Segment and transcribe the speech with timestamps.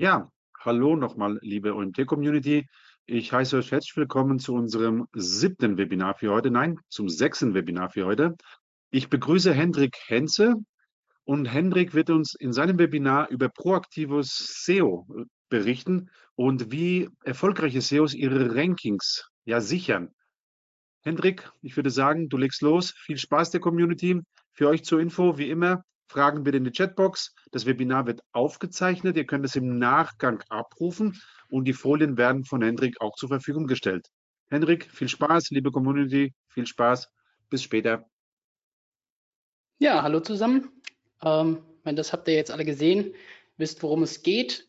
[0.00, 0.30] Ja,
[0.60, 2.68] hallo nochmal, liebe OMT-Community.
[3.06, 6.52] Ich heiße euch herzlich willkommen zu unserem siebten Webinar für heute.
[6.52, 8.36] Nein, zum sechsten Webinar für heute.
[8.90, 10.54] Ich begrüße Hendrik Henze
[11.24, 17.80] und Hendrik wird uns in seinem Webinar über proaktives SEO äh, berichten und wie erfolgreiche
[17.80, 20.14] SEOs ihre Rankings ja sichern.
[21.02, 22.92] Hendrik, ich würde sagen, du legst los.
[22.92, 24.20] Viel Spaß der Community.
[24.52, 27.34] Für euch zur Info, wie immer, Fragen bitte in die Chatbox.
[27.52, 29.16] Das Webinar wird aufgezeichnet.
[29.16, 33.66] Ihr könnt es im Nachgang abrufen und die Folien werden von Hendrik auch zur Verfügung
[33.66, 34.08] gestellt.
[34.50, 37.10] Hendrik, viel Spaß, liebe Community, viel Spaß.
[37.50, 38.08] Bis später.
[39.78, 40.70] Ja, hallo zusammen.
[41.22, 43.14] Ähm, das habt ihr jetzt alle gesehen,
[43.58, 44.66] wisst, worum es geht.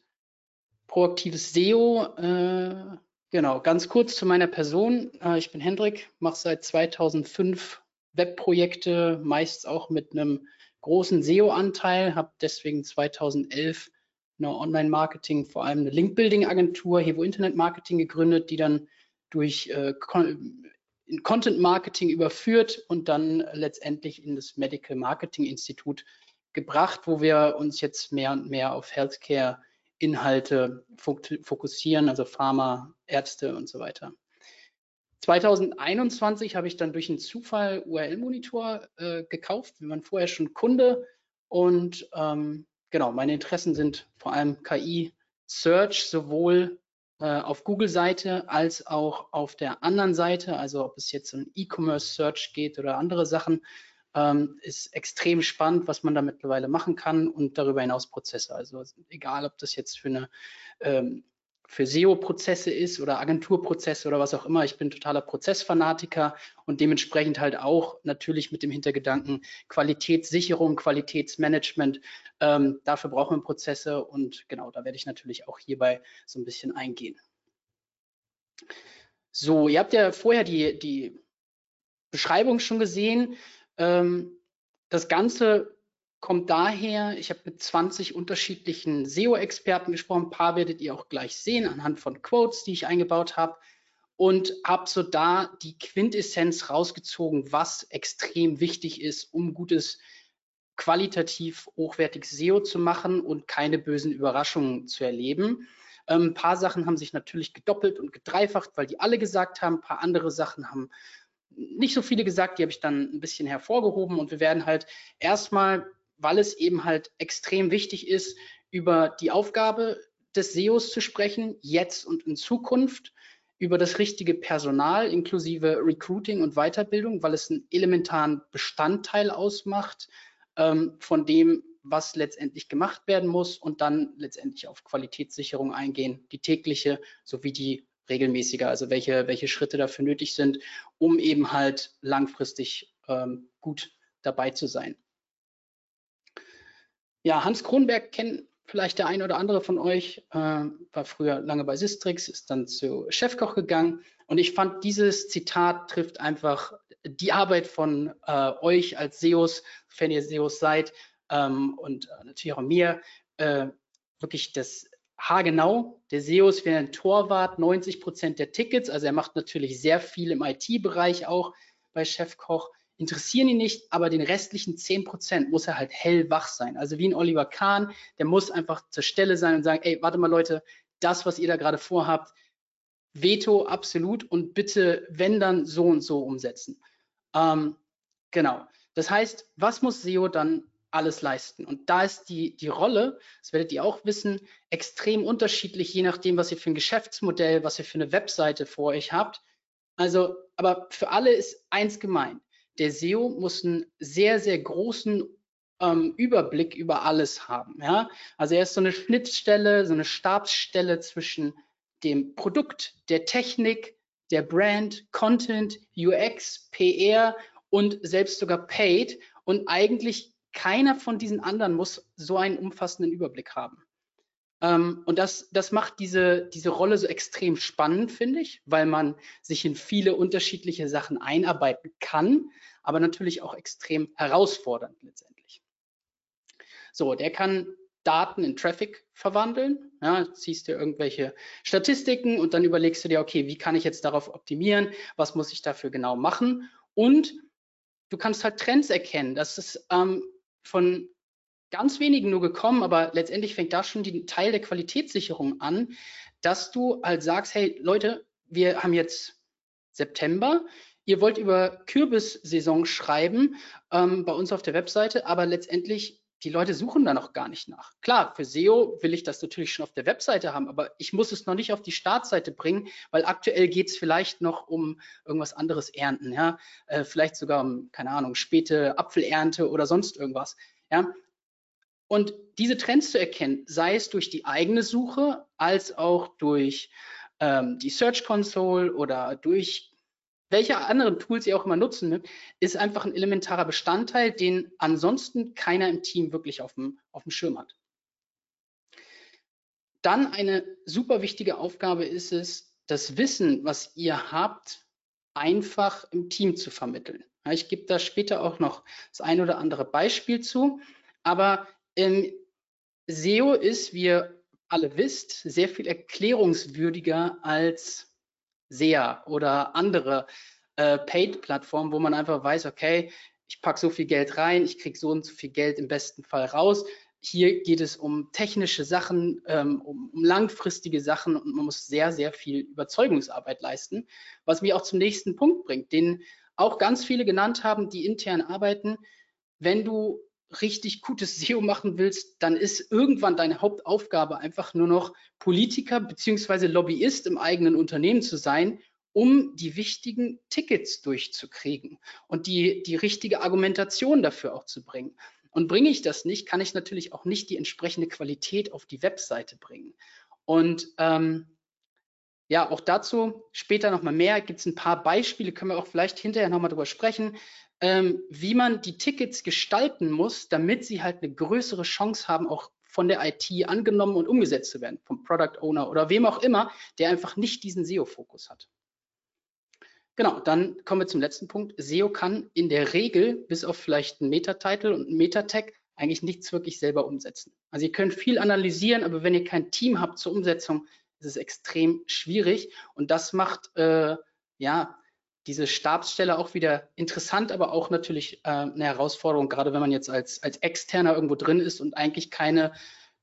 [0.88, 2.16] Proaktives SEO.
[2.17, 2.97] Äh,
[3.31, 5.11] genau, ganz kurz zu meiner Person.
[5.21, 7.81] Äh, ich bin Hendrik, mache seit 2005
[8.13, 10.47] Webprojekte, meist auch mit einem
[10.90, 13.92] großen SEO-Anteil, habe deswegen 2011
[14.40, 18.88] eine Online-Marketing, vor allem eine Link-Building-Agentur, Hevo Internet Marketing gegründet, die dann
[19.30, 19.94] durch äh,
[21.22, 26.06] Content Marketing überführt und dann letztendlich in das Medical Marketing Institut
[26.54, 29.60] gebracht, wo wir uns jetzt mehr und mehr auf Healthcare
[30.00, 34.14] Inhalte fokussieren, also Pharma, Ärzte und so weiter.
[35.22, 39.76] 2021 habe ich dann durch einen Zufall URL-Monitor äh, gekauft.
[39.80, 41.06] Wir waren vorher schon Kunde
[41.50, 45.14] und ähm, genau, meine Interessen sind vor allem KI,
[45.45, 46.80] Search, sowohl
[47.20, 52.54] äh, auf Google-Seite als auch auf der anderen Seite, also ob es jetzt um E-Commerce-Search
[52.54, 53.66] geht oder andere Sachen,
[54.16, 58.56] ähm, ist extrem spannend, was man da mittlerweile machen kann und darüber hinaus Prozesse.
[58.56, 60.30] Also egal, ob das jetzt für eine
[60.80, 61.23] ähm,
[61.70, 64.66] für SEO-Prozesse ist oder Agenturprozesse oder was auch immer.
[64.66, 72.02] Ich bin totaler Prozessfanatiker und dementsprechend halt auch natürlich mit dem Hintergedanken Qualitätssicherung, Qualitätsmanagement.
[72.39, 76.43] Ähm, dafür brauchen wir Prozesse und genau, da werde ich natürlich auch hierbei so ein
[76.43, 77.21] bisschen eingehen.
[79.32, 81.20] So, ihr habt ja vorher die, die
[82.10, 83.36] Beschreibung schon gesehen.
[83.77, 84.32] Ähm,
[84.89, 85.77] das Ganze
[86.19, 91.37] kommt daher, ich habe mit 20 unterschiedlichen SEO-Experten gesprochen, ein paar werdet ihr auch gleich
[91.37, 93.55] sehen anhand von Quotes, die ich eingebaut habe
[94.15, 99.99] und habe so da die Quintessenz rausgezogen, was extrem wichtig ist, um gutes
[100.75, 105.67] qualitativ hochwertiges SEO zu machen und keine bösen Überraschungen zu erleben.
[106.07, 109.75] Ähm, ein paar Sachen haben sich natürlich gedoppelt und gedreifacht, weil die alle gesagt haben.
[109.75, 110.89] Ein paar andere Sachen haben
[111.49, 114.86] nicht so viele gesagt, die habe ich dann ein bisschen hervorgehoben und wir werden halt
[115.19, 118.37] erstmal weil es eben halt extrem wichtig ist,
[118.71, 119.99] über die Aufgabe
[120.35, 123.13] des SEOs zu sprechen, jetzt und in Zukunft,
[123.57, 130.07] über das richtige Personal inklusive Recruiting und Weiterbildung, weil es einen elementaren Bestandteil ausmacht
[130.56, 136.39] ähm, von dem, was letztendlich gemacht werden muss und dann letztendlich auf Qualitätssicherung eingehen, die
[136.39, 140.59] tägliche sowie die regelmäßige, also welche, welche Schritte dafür nötig sind,
[140.97, 143.91] um eben halt langfristig ähm, gut
[144.21, 144.95] dabei zu sein.
[147.24, 151.63] Ja, Hans Kronberg kennt vielleicht der eine oder andere von euch, äh, war früher lange
[151.63, 154.03] bei Sistrix, ist dann zu Chefkoch gegangen.
[154.27, 159.63] Und ich fand, dieses Zitat trifft einfach die Arbeit von äh, euch als SEOs,
[159.97, 160.94] wenn ihr SEOs seid,
[161.31, 163.01] ähm, und äh, natürlich auch mir,
[163.38, 163.68] äh,
[164.19, 166.01] wirklich das haargenau.
[166.12, 170.00] Der SEO ist wie ein Torwart, 90 Prozent der Tickets, also er macht natürlich sehr
[170.00, 171.53] viel im IT-Bereich auch
[171.94, 176.75] bei Chefkoch interessieren ihn nicht, aber den restlichen 10 Prozent muss er halt hellwach sein.
[176.75, 180.18] Also wie ein Oliver Kahn, der muss einfach zur Stelle sein und sagen, ey, warte
[180.18, 180.63] mal Leute,
[181.00, 182.33] das, was ihr da gerade vorhabt,
[183.13, 186.83] Veto absolut und bitte, wenn dann so und so umsetzen.
[187.33, 187.77] Ähm,
[188.31, 188.68] genau.
[188.95, 191.63] Das heißt, was muss SEO dann alles leisten?
[191.63, 196.36] Und da ist die, die Rolle, das werdet ihr auch wissen, extrem unterschiedlich, je nachdem,
[196.36, 199.42] was ihr für ein Geschäftsmodell, was ihr für eine Webseite vor euch habt.
[199.95, 202.42] Also, aber für alle ist eins gemeint
[202.80, 205.24] der SEO muss einen sehr, sehr großen
[205.81, 207.78] ähm, Überblick über alles haben.
[207.81, 208.10] Ja?
[208.38, 211.54] Also er ist so eine Schnittstelle, so eine Stabsstelle zwischen
[212.04, 213.98] dem Produkt, der Technik,
[214.31, 217.36] der Brand, Content, UX, PR
[217.70, 219.20] und selbst sogar Paid.
[219.44, 223.84] Und eigentlich keiner von diesen anderen muss so einen umfassenden Überblick haben.
[224.62, 229.16] Ähm, und das, das macht diese, diese Rolle so extrem spannend, finde ich, weil man
[229.42, 232.50] sich in viele unterschiedliche Sachen einarbeiten kann,
[232.84, 235.62] aber natürlich auch extrem herausfordernd letztendlich.
[236.92, 237.68] So, der kann
[238.04, 239.92] Daten in Traffic verwandeln.
[240.02, 244.06] Ja, ziehst dir irgendwelche Statistiken und dann überlegst du dir, okay, wie kann ich jetzt
[244.06, 244.92] darauf optimieren?
[245.16, 246.70] Was muss ich dafür genau machen?
[246.94, 247.34] Und
[248.10, 249.36] du kannst halt Trends erkennen.
[249.36, 250.24] Das ist ähm,
[250.64, 251.10] von
[251.71, 255.89] ganz wenigen nur gekommen, aber letztendlich fängt da schon die Teil der Qualitätssicherung an,
[256.42, 259.39] dass du halt sagst, hey Leute, wir haben jetzt
[259.92, 260.66] September,
[261.06, 263.56] ihr wollt über Kürbissaison schreiben
[263.92, 267.68] ähm, bei uns auf der Webseite, aber letztendlich die Leute suchen da noch gar nicht
[267.68, 267.92] nach.
[268.01, 271.31] Klar, für SEO will ich das natürlich schon auf der Webseite haben, aber ich muss
[271.31, 275.54] es noch nicht auf die Startseite bringen, weil aktuell geht es vielleicht noch um irgendwas
[275.54, 276.57] anderes ernten, ja,
[276.88, 280.56] äh, vielleicht sogar um, keine Ahnung, späte Apfelernte oder sonst irgendwas,
[280.89, 281.12] ja.
[282.10, 286.90] Und diese Trends zu erkennen, sei es durch die eigene Suche, als auch durch
[287.40, 289.94] ähm, die Search Console oder durch
[290.50, 292.22] welche anderen Tools ihr auch immer nutzen, ne,
[292.60, 297.32] ist einfach ein elementarer Bestandteil, den ansonsten keiner im Team wirklich auf dem, auf dem
[297.32, 297.76] Schirm hat.
[300.02, 304.88] Dann eine super wichtige Aufgabe ist es, das Wissen, was ihr habt,
[305.36, 307.24] einfach im Team zu vermitteln.
[307.52, 310.80] Ich gebe da später auch noch das ein oder andere Beispiel zu,
[311.22, 311.68] aber
[312.00, 312.34] ähm,
[313.07, 318.13] SEO ist, wie ihr alle wisst, sehr viel erklärungswürdiger als
[318.69, 320.28] SEA oder andere
[320.75, 323.12] äh, Paid-Plattformen, wo man einfach weiß, okay,
[323.48, 326.24] ich packe so viel Geld rein, ich kriege so und so viel Geld im besten
[326.24, 326.86] Fall raus.
[327.19, 332.13] Hier geht es um technische Sachen, ähm, um, um, langfristige Sachen und man muss sehr,
[332.13, 334.07] sehr viel Überzeugungsarbeit leisten,
[334.46, 336.22] was mich auch zum nächsten Punkt bringt, den
[336.56, 338.98] auch ganz viele genannt haben, die intern arbeiten.
[339.57, 340.22] Wenn du
[340.62, 346.68] richtig gutes SEO machen willst, dann ist irgendwann deine Hauptaufgabe einfach nur noch Politiker beziehungsweise
[346.68, 348.80] Lobbyist im eigenen Unternehmen zu sein,
[349.13, 351.98] um die wichtigen Tickets durchzukriegen
[352.28, 355.16] und die, die richtige Argumentation dafür auch zu bringen.
[355.51, 359.01] Und bringe ich das nicht, kann ich natürlich auch nicht die entsprechende Qualität auf die
[359.01, 359.96] Webseite bringen.
[360.46, 361.48] Und ähm,
[362.50, 364.42] ja, auch dazu später nochmal mehr.
[364.42, 367.38] Gibt es ein paar Beispiele, können wir auch vielleicht hinterher nochmal drüber sprechen,
[367.81, 372.72] ähm, wie man die Tickets gestalten muss, damit sie halt eine größere Chance haben, auch
[372.84, 376.72] von der IT angenommen und umgesetzt zu werden, vom Product Owner oder wem auch immer,
[376.98, 378.68] der einfach nicht diesen SEO-Fokus hat.
[380.16, 381.74] Genau, dann kommen wir zum letzten Punkt.
[381.78, 386.52] SEO kann in der Regel, bis auf vielleicht einen Meta-Title und einen Meta-Tag, eigentlich nichts
[386.52, 387.54] wirklich selber umsetzen.
[387.72, 390.88] Also ihr könnt viel analysieren, aber wenn ihr kein Team habt zur Umsetzung,
[391.20, 392.74] ist es extrem schwierig.
[392.96, 394.16] Und das macht äh,
[394.58, 394.99] ja
[395.50, 400.07] diese Stabsstelle auch wieder interessant, aber auch natürlich äh, eine Herausforderung, gerade wenn man jetzt
[400.07, 402.72] als, als Externer irgendwo drin ist und eigentlich keine,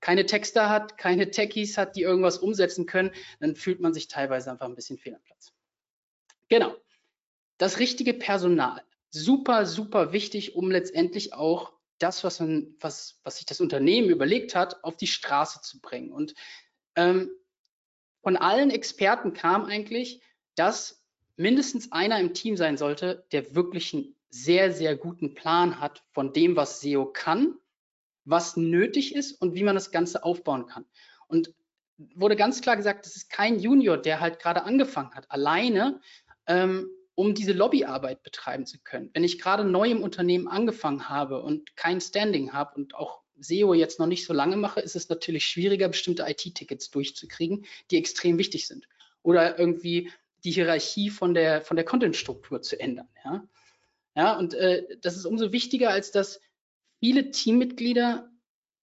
[0.00, 4.50] keine Texter hat, keine Techies hat, die irgendwas umsetzen können, dann fühlt man sich teilweise
[4.50, 5.52] einfach ein bisschen fehl am Platz.
[6.49, 6.75] Genau.
[7.58, 8.82] Das richtige Personal.
[9.11, 14.56] Super, super wichtig, um letztendlich auch das, was, man, was, was sich das Unternehmen überlegt
[14.56, 16.11] hat, auf die Straße zu bringen.
[16.11, 16.34] Und
[16.96, 17.31] ähm,
[18.25, 20.20] von allen Experten kam eigentlich,
[20.56, 21.06] dass
[21.37, 26.33] mindestens einer im Team sein sollte, der wirklich einen sehr, sehr guten Plan hat von
[26.33, 27.55] dem, was SEO kann,
[28.25, 30.85] was nötig ist und wie man das Ganze aufbauen kann.
[31.29, 31.55] Und
[32.15, 36.00] wurde ganz klar gesagt, das ist kein Junior, der halt gerade angefangen hat, alleine,
[36.47, 39.11] ähm, um diese Lobbyarbeit betreiben zu können.
[39.15, 43.73] Wenn ich gerade neu im Unternehmen angefangen habe und kein Standing habe und auch SEO
[43.75, 48.38] jetzt noch nicht so lange mache, ist es natürlich schwieriger, bestimmte IT-Tickets durchzukriegen, die extrem
[48.38, 48.87] wichtig sind.
[49.23, 50.11] Oder irgendwie
[50.46, 53.08] die Hierarchie von der, von der Content-Struktur zu ändern.
[53.25, 53.44] Ja,
[54.14, 56.40] ja und äh, das ist umso wichtiger, als dass
[57.00, 58.30] viele Teammitglieder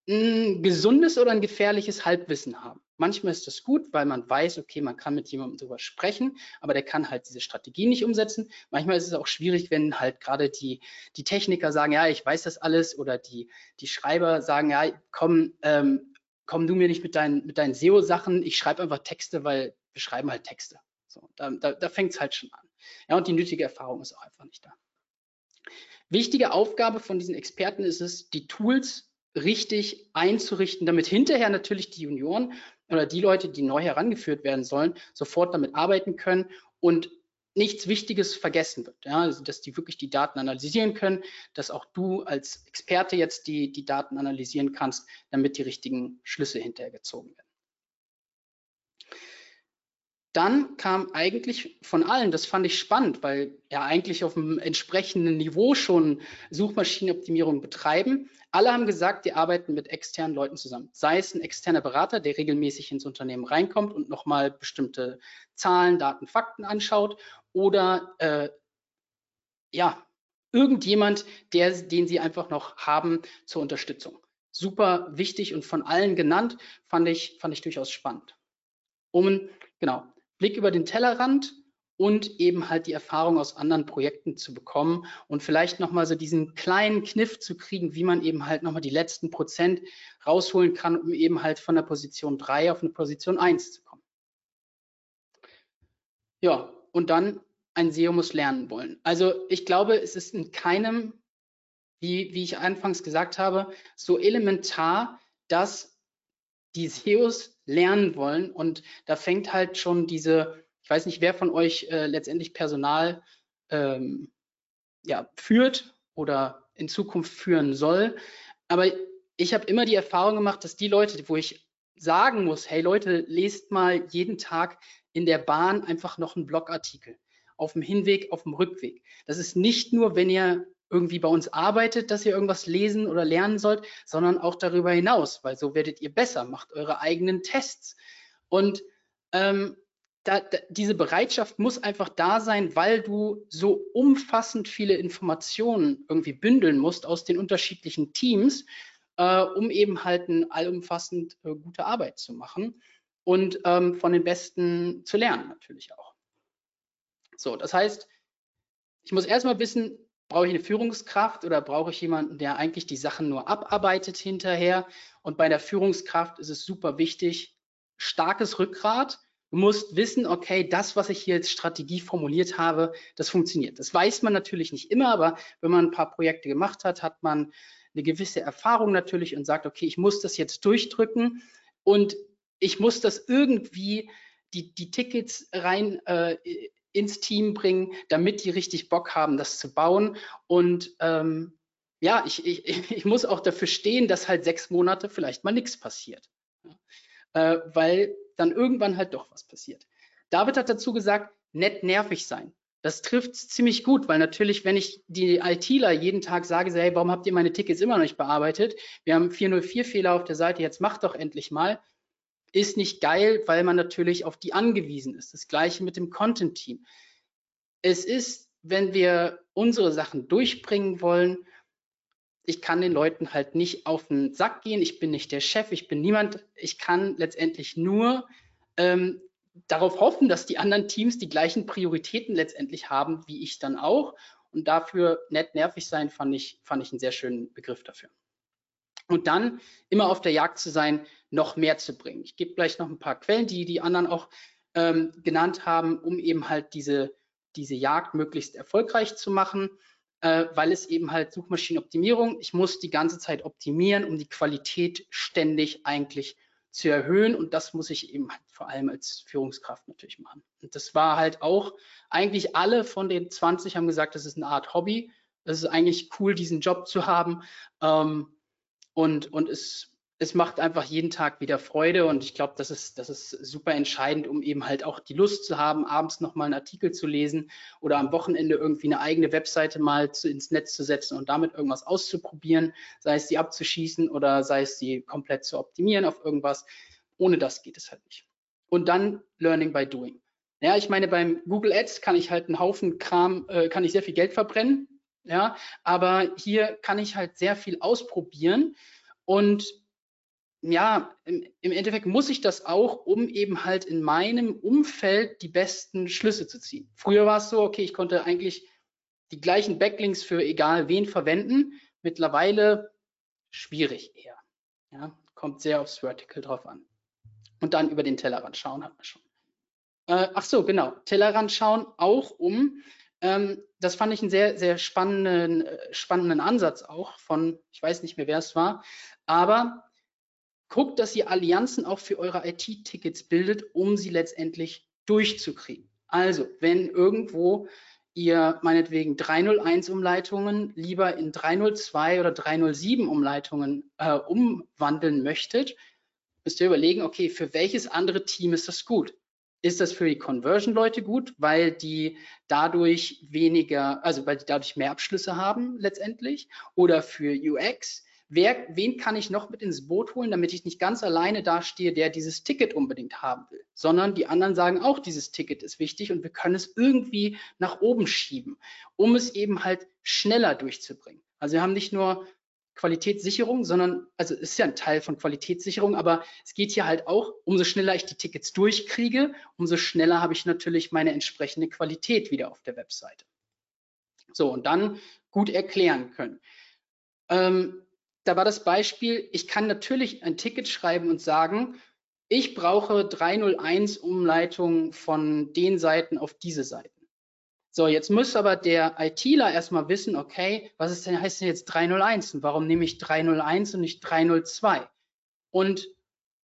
[0.10, 2.82] ein gesundes oder ein gefährliches Halbwissen haben.
[2.98, 6.74] Manchmal ist das gut, weil man weiß, okay, man kann mit jemandem darüber sprechen, aber
[6.74, 8.52] der kann halt diese Strategie nicht umsetzen.
[8.70, 10.82] Manchmal ist es auch schwierig, wenn halt gerade die,
[11.16, 13.50] die Techniker sagen, ja, ich weiß das alles oder die,
[13.80, 16.14] die Schreiber sagen, ja, komm, ähm,
[16.46, 20.02] komm du mir nicht mit deinen, mit deinen SEO-Sachen, ich schreibe einfach Texte, weil wir
[20.02, 20.78] schreiben halt Texte.
[21.14, 22.68] So, da da, da fängt es halt schon an.
[23.08, 24.74] Ja, und die nötige Erfahrung ist auch einfach nicht da.
[26.10, 32.04] Wichtige Aufgabe von diesen Experten ist es, die Tools richtig einzurichten, damit hinterher natürlich die
[32.04, 32.54] Junioren
[32.90, 37.10] oder die Leute, die neu herangeführt werden sollen, sofort damit arbeiten können und
[37.56, 38.98] nichts Wichtiges vergessen wird.
[39.06, 43.48] Ja, also dass die wirklich die Daten analysieren können, dass auch du als Experte jetzt
[43.48, 47.53] die, die Daten analysieren kannst, damit die richtigen Schlüsse hinterher gezogen werden.
[50.34, 55.38] Dann kam eigentlich von allen, das fand ich spannend, weil ja eigentlich auf dem entsprechenden
[55.38, 58.32] Niveau schon Suchmaschinenoptimierung betreiben.
[58.50, 60.90] Alle haben gesagt, die arbeiten mit externen Leuten zusammen.
[60.92, 65.20] Sei es ein externer Berater, der regelmäßig ins Unternehmen reinkommt und nochmal bestimmte
[65.54, 67.20] Zahlen, Daten, Fakten anschaut
[67.52, 68.50] oder äh,
[69.72, 70.04] ja,
[70.52, 74.18] irgendjemand, der, den sie einfach noch haben zur Unterstützung.
[74.52, 78.36] Super wichtig und von allen genannt, fand ich, fand ich durchaus spannend.
[79.12, 79.50] Um,
[79.80, 80.13] genau,
[80.44, 81.54] Blick über den Tellerrand,
[81.96, 86.54] und eben halt die Erfahrung aus anderen Projekten zu bekommen und vielleicht nochmal so diesen
[86.56, 89.82] kleinen Kniff zu kriegen, wie man eben halt nochmal die letzten Prozent
[90.26, 94.02] rausholen kann, um eben halt von der Position 3 auf eine Position 1 zu kommen.
[96.42, 97.40] Ja, und dann
[97.74, 99.00] ein SEO muss lernen wollen.
[99.04, 101.14] Also ich glaube, es ist in keinem,
[102.02, 105.98] wie, wie ich anfangs gesagt habe, so elementar, dass
[106.76, 108.52] die SEOs lernen wollen.
[108.52, 113.24] Und da fängt halt schon diese ich weiß nicht, wer von euch äh, letztendlich Personal
[113.70, 114.32] ähm,
[115.06, 118.18] ja, führt oder in Zukunft führen soll.
[118.68, 118.92] Aber
[119.38, 121.66] ich habe immer die Erfahrung gemacht, dass die Leute, wo ich
[121.96, 124.80] sagen muss, hey Leute, lest mal jeden Tag
[125.14, 127.18] in der Bahn einfach noch einen Blogartikel.
[127.56, 129.04] Auf dem Hinweg, auf dem Rückweg.
[129.26, 133.26] Das ist nicht nur, wenn ihr irgendwie bei uns arbeitet, dass ihr irgendwas lesen oder
[133.26, 137.98] lernen sollt, sondern auch darüber hinaus, weil so werdet ihr besser, macht eure eigenen Tests.
[138.48, 138.84] Und
[139.32, 139.76] ähm,
[140.24, 146.34] da, da, diese Bereitschaft muss einfach da sein, weil du so umfassend viele Informationen irgendwie
[146.34, 148.66] bündeln musst aus den unterschiedlichen Teams,
[149.18, 152.82] äh, um eben halt eine allumfassend äh, gute Arbeit zu machen
[153.24, 156.14] und ähm, von den Besten zu lernen natürlich auch.
[157.36, 158.08] So, das heißt,
[159.04, 159.98] ich muss erstmal wissen,
[160.30, 164.88] brauche ich eine Führungskraft oder brauche ich jemanden, der eigentlich die Sachen nur abarbeitet hinterher?
[165.22, 167.56] Und bei der Führungskraft ist es super wichtig,
[167.98, 169.20] starkes Rückgrat,
[169.54, 173.78] Du musst wissen, okay, das, was ich hier als Strategie formuliert habe, das funktioniert.
[173.78, 177.22] Das weiß man natürlich nicht immer, aber wenn man ein paar Projekte gemacht hat, hat
[177.22, 177.54] man
[177.94, 181.44] eine gewisse Erfahrung natürlich und sagt, okay, ich muss das jetzt durchdrücken
[181.84, 182.16] und
[182.58, 184.10] ich muss das irgendwie
[184.56, 186.38] die, die Tickets rein äh,
[186.94, 190.18] ins Team bringen, damit die richtig Bock haben, das zu bauen.
[190.48, 191.58] Und ähm,
[192.00, 195.78] ja, ich, ich, ich muss auch dafür stehen, dass halt sechs Monate vielleicht mal nichts
[195.78, 196.30] passiert.
[197.34, 199.86] Äh, weil dann irgendwann halt doch was passiert.
[200.30, 202.54] David hat dazu gesagt, nett nervig sein.
[202.82, 207.12] Das trifft ziemlich gut, weil natürlich, wenn ich die ITler jeden Tag sage, hey, warum
[207.12, 208.76] habt ihr meine Tickets immer noch nicht bearbeitet?
[209.06, 211.80] Wir haben 404 Fehler auf der Seite, jetzt macht doch endlich mal.
[212.54, 215.34] Ist nicht geil, weil man natürlich auf die angewiesen ist.
[215.34, 216.86] Das gleiche mit dem Content-Team.
[217.82, 221.46] Es ist, wenn wir unsere Sachen durchbringen wollen,
[222.46, 224.82] ich kann den Leuten halt nicht auf den Sack gehen.
[224.82, 226.46] Ich bin nicht der Chef, ich bin niemand.
[226.56, 228.28] Ich kann letztendlich nur
[228.78, 229.22] ähm,
[229.68, 234.16] darauf hoffen, dass die anderen Teams die gleichen Prioritäten letztendlich haben, wie ich dann auch.
[234.52, 238.10] Und dafür nett nervig sein, fand ich, fand ich einen sehr schönen Begriff dafür.
[239.08, 242.24] Und dann immer auf der Jagd zu sein, noch mehr zu bringen.
[242.24, 244.30] Ich gebe gleich noch ein paar Quellen, die die anderen auch
[244.76, 247.16] ähm, genannt haben, um eben halt diese,
[247.56, 249.70] diese Jagd möglichst erfolgreich zu machen
[250.24, 255.06] äh, weil es eben halt Suchmaschinenoptimierung, ich muss die ganze Zeit optimieren, um die Qualität
[255.10, 256.38] ständig eigentlich
[256.72, 260.42] zu erhöhen und das muss ich eben halt vor allem als Führungskraft natürlich machen.
[260.62, 261.74] Und das war halt auch,
[262.10, 265.12] eigentlich alle von den 20 haben gesagt, das ist eine Art Hobby,
[265.44, 267.44] das ist eigentlich cool, diesen Job zu haben
[267.82, 268.34] ähm,
[268.94, 269.92] und, und es
[270.24, 273.74] es macht einfach jeden Tag wieder Freude und ich glaube, das ist, das ist super
[273.74, 277.52] entscheidend, um eben halt auch die Lust zu haben, abends nochmal einen Artikel zu lesen
[277.82, 281.54] oder am Wochenende irgendwie eine eigene Webseite mal zu, ins Netz zu setzen und damit
[281.54, 286.66] irgendwas auszuprobieren, sei es die abzuschießen oder sei es die komplett zu optimieren auf irgendwas.
[287.18, 288.26] Ohne das geht es halt nicht.
[288.70, 290.22] Und dann Learning by Doing.
[290.62, 293.92] Ja, ich meine, beim Google Ads kann ich halt einen Haufen Kram, äh, kann ich
[293.92, 294.88] sehr viel Geld verbrennen.
[295.26, 298.76] Ja, aber hier kann ich halt sehr viel ausprobieren
[299.26, 299.83] und
[300.72, 305.50] ja, im, im, Endeffekt muss ich das auch, um eben halt in meinem Umfeld die
[305.50, 306.90] besten Schlüsse zu ziehen.
[306.96, 308.70] Früher war es so, okay, ich konnte eigentlich
[309.32, 311.74] die gleichen Backlinks für egal wen verwenden.
[312.02, 312.92] Mittlerweile
[313.50, 314.38] schwierig eher.
[314.92, 316.86] Ja, kommt sehr aufs Vertical drauf an.
[317.60, 319.22] Und dann über den Tellerrand schauen hat man schon.
[320.08, 320.92] Äh, ach so, genau.
[321.06, 322.82] Tellerrand schauen auch um.
[323.22, 328.04] Ähm, das fand ich einen sehr, sehr spannenden, äh, spannenden Ansatz auch von, ich weiß
[328.04, 328.84] nicht mehr, wer es war,
[329.26, 329.84] aber
[330.74, 335.88] guckt, dass ihr Allianzen auch für eure IT-Tickets bildet, um sie letztendlich durchzukriegen.
[336.08, 337.68] Also, wenn irgendwo
[338.16, 345.76] ihr meinetwegen 301 Umleitungen lieber in 302 oder 307 Umleitungen äh, umwandeln möchtet,
[346.44, 349.14] müsst ihr überlegen, okay, für welches andere Team ist das gut?
[349.62, 354.90] Ist das für die Conversion-Leute gut, weil die dadurch weniger, also weil die dadurch mehr
[354.90, 356.50] Abschlüsse haben letztendlich?
[356.74, 358.04] Oder für UX?
[358.34, 361.94] Wer, wen kann ich noch mit ins Boot holen, damit ich nicht ganz alleine dastehe,
[361.94, 366.12] der dieses Ticket unbedingt haben will, sondern die anderen sagen auch, dieses Ticket ist wichtig
[366.12, 368.58] und wir können es irgendwie nach oben schieben,
[368.96, 371.22] um es eben halt schneller durchzubringen.
[371.40, 372.26] Also wir haben nicht nur
[372.76, 377.34] Qualitätssicherung, sondern, also ist ja ein Teil von Qualitätssicherung, aber es geht hier halt auch,
[377.46, 382.50] umso schneller ich die Tickets durchkriege, umso schneller habe ich natürlich meine entsprechende Qualität wieder
[382.50, 383.26] auf der Webseite.
[384.34, 385.00] So, und dann
[385.30, 386.40] gut erklären können.
[387.30, 387.84] Ähm,
[388.24, 391.76] da war das Beispiel, ich kann natürlich ein Ticket schreiben und sagen,
[392.30, 396.90] ich brauche 301 Umleitungen von den Seiten auf diese Seiten.
[397.72, 401.66] So, jetzt muss aber der ITler erstmal wissen, okay, was ist denn, heißt denn jetzt
[401.66, 404.88] 301 und warum nehme ich 301 und nicht 302?
[405.50, 405.88] Und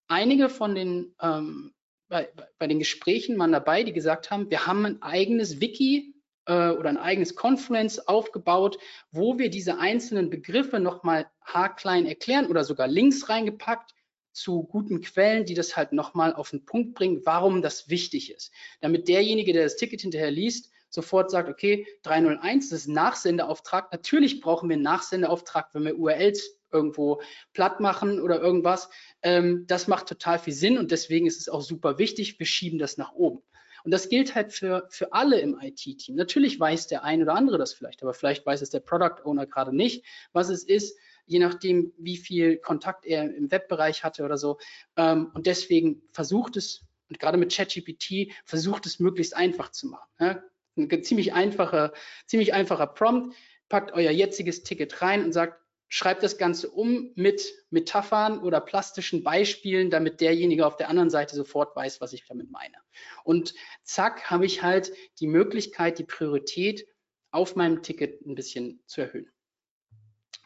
[0.08, 1.74] einige von den, ähm,
[2.08, 6.16] bei, bei den Gesprächen waren dabei, die gesagt haben, wir haben ein eigenes Wiki
[6.50, 8.80] äh, oder ein eigenes Confluence aufgebaut,
[9.12, 13.94] wo wir diese einzelnen Begriffe nochmal haarklein erklären oder sogar Links reingepackt
[14.34, 18.52] zu guten Quellen, die das halt nochmal auf den Punkt bringen, warum das wichtig ist.
[18.82, 23.92] Damit derjenige, der das Ticket hinterher liest, sofort sagt, okay, 301, das ist ein Nachsendeauftrag.
[23.92, 27.22] Natürlich brauchen wir einen Nachsendeauftrag, wenn wir URLs irgendwo
[27.54, 28.90] platt machen oder irgendwas.
[29.22, 32.40] Ähm, das macht total viel Sinn und deswegen ist es auch super wichtig.
[32.40, 33.44] Wir schieben das nach oben.
[33.84, 36.16] Und das gilt halt für, für alle im IT-Team.
[36.16, 39.46] Natürlich weiß der ein oder andere das vielleicht, aber vielleicht weiß es der Product Owner
[39.46, 44.38] gerade nicht, was es ist, je nachdem, wie viel Kontakt er im Webbereich hatte oder
[44.38, 44.58] so.
[44.98, 50.10] Ähm, und deswegen versucht es, und gerade mit ChatGPT, versucht es möglichst einfach zu machen.
[50.20, 50.44] Ja?
[50.76, 51.94] Ein ziemlich einfacher,
[52.26, 53.36] ziemlich einfacher Prompt,
[53.70, 59.24] packt euer jetziges Ticket rein und sagt, schreibt das Ganze um mit Metaphern oder plastischen
[59.24, 62.76] Beispielen, damit derjenige auf der anderen Seite sofort weiß, was ich damit meine.
[63.24, 63.54] Und
[63.84, 66.88] zack, habe ich halt die Möglichkeit, die Priorität
[67.32, 69.30] auf meinem Ticket ein bisschen zu erhöhen.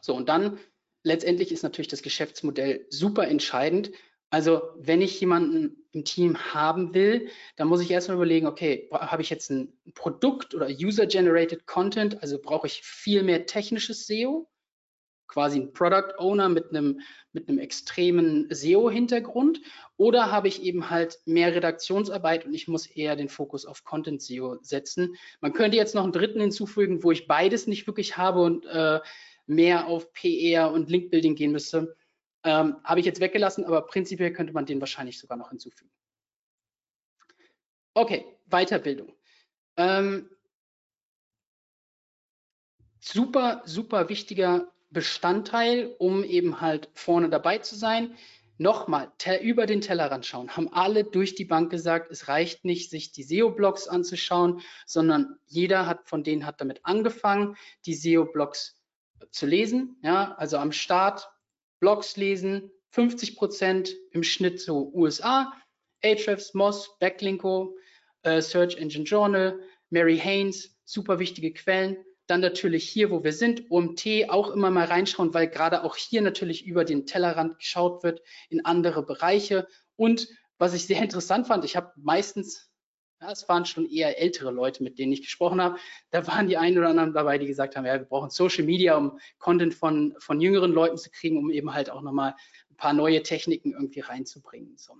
[0.02, 0.60] So, und dann
[1.04, 3.92] letztendlich ist natürlich das Geschäftsmodell super entscheidend,
[4.34, 9.22] also wenn ich jemanden im Team haben will, dann muss ich erstmal überlegen, okay, habe
[9.22, 14.50] ich jetzt ein Produkt oder User-Generated Content, also brauche ich viel mehr technisches SEO,
[15.28, 17.02] quasi ein Product Owner mit einem,
[17.32, 19.62] mit einem extremen SEO-Hintergrund
[19.98, 24.22] oder habe ich eben halt mehr Redaktionsarbeit und ich muss eher den Fokus auf Content
[24.22, 25.16] SEO setzen.
[25.42, 29.00] Man könnte jetzt noch einen dritten hinzufügen, wo ich beides nicht wirklich habe und äh,
[29.46, 31.96] mehr auf PR und Link-Building gehen müsste.
[32.44, 35.92] Ähm, Habe ich jetzt weggelassen, aber prinzipiell könnte man den wahrscheinlich sogar noch hinzufügen.
[37.94, 39.16] Okay, Weiterbildung.
[39.78, 40.30] Ähm,
[43.00, 48.16] super, super wichtiger Bestandteil, um eben halt vorne dabei zu sein.
[48.60, 50.56] Nochmal, über den Tellerrand schauen.
[50.56, 55.88] Haben alle durch die Bank gesagt, es reicht nicht, sich die SEO-Blogs anzuschauen, sondern jeder
[55.88, 58.76] hat von denen hat damit angefangen, die SEO-Blogs
[59.32, 59.98] zu lesen.
[60.04, 61.30] Ja, also am Start
[61.80, 65.52] Blogs lesen, 50 Prozent im Schnitt zu USA,
[66.04, 67.76] Ahrefs, Moss, Backlinko,
[68.22, 71.98] äh, Search Engine Journal, Mary Haynes, super wichtige Quellen.
[72.28, 76.22] Dann natürlich hier, wo wir sind, OMT auch immer mal reinschauen, weil gerade auch hier
[76.22, 79.68] natürlich über den Tellerrand geschaut wird in andere Bereiche.
[79.96, 82.74] Und was ich sehr interessant fand, ich habe meistens
[83.24, 85.80] ja, es waren schon eher ältere Leute, mit denen ich gesprochen habe.
[86.12, 88.98] Da waren die einen oder anderen dabei, die gesagt haben, ja, wir brauchen Social Media,
[88.98, 92.36] um Content von, von jüngeren Leuten zu kriegen, um eben halt auch nochmal
[92.70, 94.76] ein paar neue Techniken irgendwie reinzubringen.
[94.78, 94.96] So.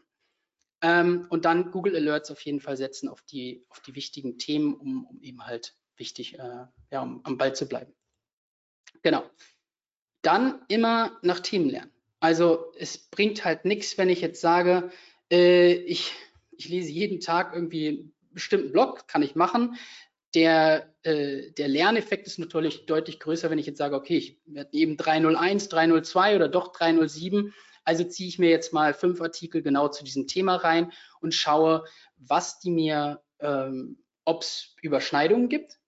[0.82, 4.74] Ähm, und dann Google Alerts auf jeden Fall setzen auf die, auf die wichtigen Themen,
[4.74, 7.94] um, um eben halt wichtig, äh, ja, um am Ball zu bleiben.
[9.02, 9.24] Genau.
[10.22, 11.92] Dann immer nach Themen lernen.
[12.20, 14.92] Also es bringt halt nichts, wenn ich jetzt sage,
[15.30, 16.14] äh, ich
[16.58, 19.76] ich lese jeden Tag irgendwie einen bestimmten Blog, kann ich machen.
[20.34, 24.74] Der, äh, der Lerneffekt ist natürlich deutlich größer, wenn ich jetzt sage, okay, ich werde
[24.74, 27.54] eben 301, 302 oder doch 307.
[27.84, 31.84] Also ziehe ich mir jetzt mal fünf Artikel genau zu diesem Thema rein und schaue,
[32.16, 35.80] was die mir, ähm, ob es Überschneidungen gibt,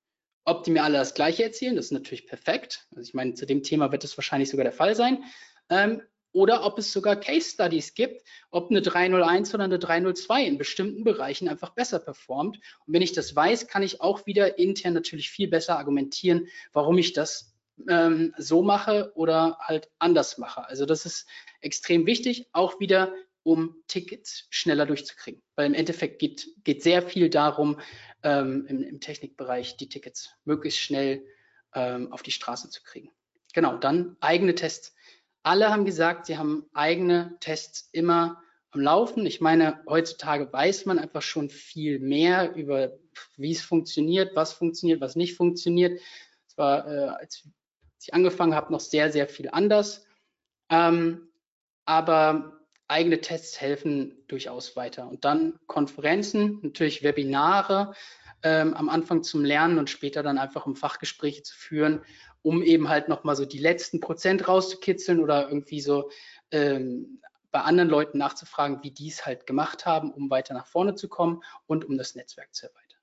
[0.46, 1.76] ob die mir alle das Gleiche erzählen.
[1.76, 2.88] Das ist natürlich perfekt.
[2.96, 5.24] Also ich meine, zu dem Thema wird es wahrscheinlich sogar der Fall sein.
[5.70, 10.58] Ähm, oder ob es sogar Case Studies gibt, ob eine 301 oder eine 302 in
[10.58, 12.58] bestimmten Bereichen einfach besser performt.
[12.86, 16.98] Und wenn ich das weiß, kann ich auch wieder intern natürlich viel besser argumentieren, warum
[16.98, 17.56] ich das
[17.90, 20.68] ähm, so mache oder halt anders mache.
[20.68, 21.26] Also das ist
[21.62, 23.14] extrem wichtig, auch wieder
[23.46, 25.42] um Tickets schneller durchzukriegen.
[25.56, 27.80] Weil im Endeffekt geht, geht sehr viel darum,
[28.24, 31.24] ähm, im, im, Technikbereich die Tickets möglichst schnell
[31.74, 33.12] ähm, auf die Straße zu kriegen.
[33.54, 34.96] Genau, dann eigene Tests
[35.46, 39.28] alle haben gesagt, sie haben eigene Tests immer am Laufen.
[39.28, 42.98] Ich meine, heutzutage weiß man einfach schon viel mehr über,
[43.38, 46.02] wie es funktioniert, was funktioniert, was nicht funktioniert.
[46.48, 47.48] Es war, äh, als
[48.02, 50.08] ich angefangen habe, noch sehr, sehr viel anders.
[50.70, 51.30] Ähm,
[51.86, 52.55] aber
[52.88, 55.08] eigene Tests helfen durchaus weiter.
[55.08, 57.94] Und dann Konferenzen, natürlich Webinare,
[58.44, 62.04] ähm, am Anfang zum Lernen und später dann einfach um Fachgespräche zu führen,
[62.42, 66.12] um eben halt nochmal so die letzten Prozent rauszukitzeln oder irgendwie so
[66.52, 67.22] ähm,
[67.52, 71.08] bei anderen Leuten nachzufragen, wie die es halt gemacht haben, um weiter nach vorne zu
[71.08, 73.00] kommen und um das Netzwerk zu erweitern.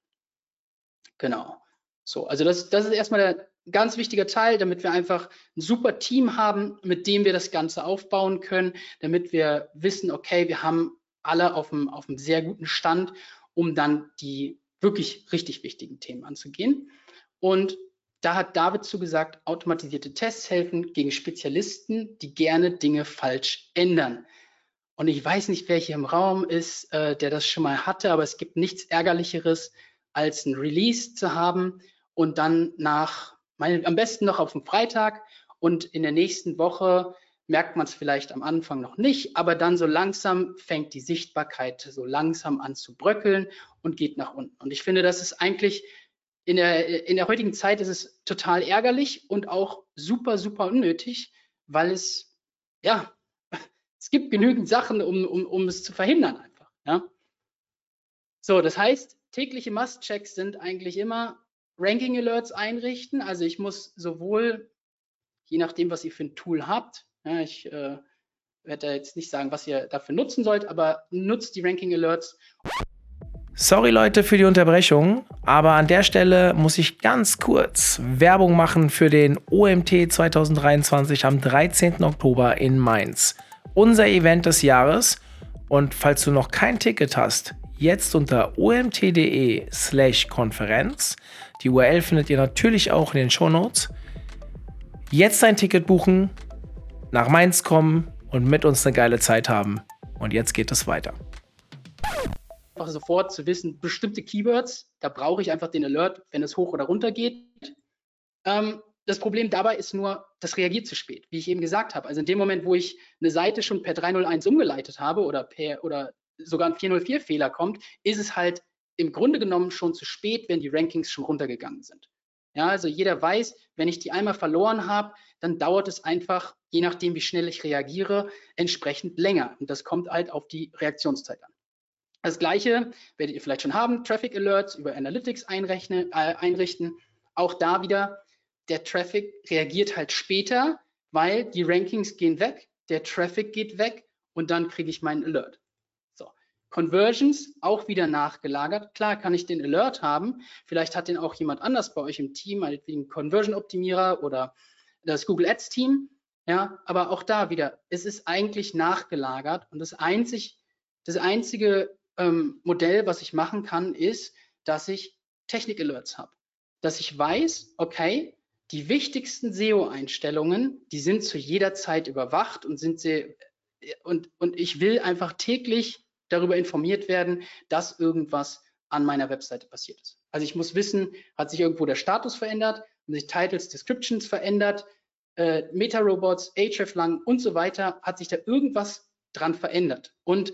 [1.19, 1.62] Genau.
[2.05, 5.99] So, also das, das ist erstmal der ganz wichtiger Teil, damit wir einfach ein super
[5.99, 10.97] Team haben, mit dem wir das Ganze aufbauen können, damit wir wissen, okay, wir haben
[11.23, 13.13] alle auf einem, auf einem sehr guten Stand,
[13.55, 16.91] um dann die wirklich richtig wichtigen Themen anzugehen.
[17.39, 17.79] Und
[18.21, 24.27] da hat David zugesagt, automatisierte Tests helfen gegen Spezialisten, die gerne Dinge falsch ändern.
[24.97, 28.13] Und ich weiß nicht, wer hier im Raum ist, äh, der das schon mal hatte,
[28.13, 29.73] aber es gibt nichts Ärgerlicheres,
[30.13, 31.81] als ein Release zu haben
[32.15, 35.23] und dann nach, meine, am besten noch auf dem Freitag
[35.59, 37.15] und in der nächsten Woche
[37.47, 41.81] merkt man es vielleicht am Anfang noch nicht, aber dann so langsam fängt die Sichtbarkeit
[41.81, 43.49] so langsam an zu bröckeln
[43.83, 44.57] und geht nach unten.
[44.59, 45.85] Und ich finde, das ist eigentlich
[46.45, 51.33] in der, in der heutigen Zeit ist es total ärgerlich und auch super, super unnötig,
[51.67, 52.37] weil es,
[52.83, 53.13] ja,
[54.01, 56.71] es gibt genügend Sachen, um, um, um es zu verhindern einfach.
[56.85, 57.05] Ja.
[58.41, 61.39] So, das heißt, tägliche Must-Checks sind eigentlich immer
[61.79, 63.21] Ranking Alerts einrichten.
[63.21, 64.71] Also ich muss sowohl,
[65.47, 67.99] je nachdem, was ihr für ein Tool habt, ja, ich äh,
[68.65, 72.39] werde jetzt nicht sagen, was ihr dafür nutzen sollt, aber nutzt die Ranking Alerts.
[73.55, 78.89] Sorry Leute für die Unterbrechung, aber an der Stelle muss ich ganz kurz Werbung machen
[78.89, 82.03] für den OMT 2023 am 13.
[82.03, 83.37] Oktober in Mainz.
[83.75, 85.21] Unser Event des Jahres.
[85.69, 91.17] Und falls du noch kein Ticket hast, jetzt unter omt.de slash Konferenz.
[91.63, 93.89] Die URL findet ihr natürlich auch in den Show Notes.
[95.11, 96.31] Jetzt ein Ticket buchen,
[97.13, 99.81] nach Mainz kommen und mit uns eine geile Zeit haben.
[100.19, 101.15] Und jetzt geht es weiter.
[102.75, 106.73] Einfach sofort zu wissen, bestimmte Keywords, da brauche ich einfach den Alert, wenn es hoch
[106.73, 107.45] oder runter geht.
[108.45, 112.09] Ähm, das Problem dabei ist nur, das reagiert zu spät, wie ich eben gesagt habe.
[112.09, 115.85] Also in dem Moment, wo ich eine Seite schon per 301 umgeleitet habe oder per
[115.85, 118.63] oder sogar ein 404-Fehler kommt, ist es halt
[118.97, 122.09] im Grunde genommen schon zu spät, wenn die Rankings schon runtergegangen sind.
[122.55, 126.83] Ja, also jeder weiß, wenn ich die einmal verloren habe, dann dauert es einfach, je
[126.83, 129.57] nachdem, wie schnell ich reagiere, entsprechend länger.
[129.59, 131.53] Und das kommt halt auf die Reaktionszeit an.
[132.23, 136.97] Das gleiche werdet ihr vielleicht schon haben, Traffic Alerts über Analytics äh, einrichten.
[137.35, 138.23] Auch da wieder,
[138.69, 140.79] der Traffic reagiert halt später,
[141.11, 145.62] weil die Rankings gehen weg, der Traffic geht weg und dann kriege ich meinen Alert.
[146.73, 148.95] Conversions auch wieder nachgelagert.
[148.95, 150.43] Klar kann ich den Alert haben.
[150.67, 154.55] Vielleicht hat den auch jemand anders bei euch im Team, meinetwegen Conversion Optimierer oder
[155.05, 156.09] das Google Ads Team.
[156.47, 160.59] Ja, aber auch da wieder, es ist eigentlich nachgelagert und das einzig,
[161.05, 166.33] das einzige ähm, Modell, was ich machen kann, ist, dass ich Technik Alerts habe.
[166.81, 168.37] Dass ich weiß, okay,
[168.73, 173.37] die wichtigsten SEO-Einstellungen, die sind zu jeder Zeit überwacht und sind sie
[174.03, 176.02] und, und ich will einfach täglich
[176.33, 180.19] darüber informiert werden, dass irgendwas an meiner Webseite passiert ist.
[180.31, 184.85] Also ich muss wissen, hat sich irgendwo der Status verändert, haben sich Titles, Descriptions verändert,
[185.37, 190.15] äh, Meta-Robots, Hreflang und so weiter, hat sich da irgendwas dran verändert.
[190.25, 190.53] Und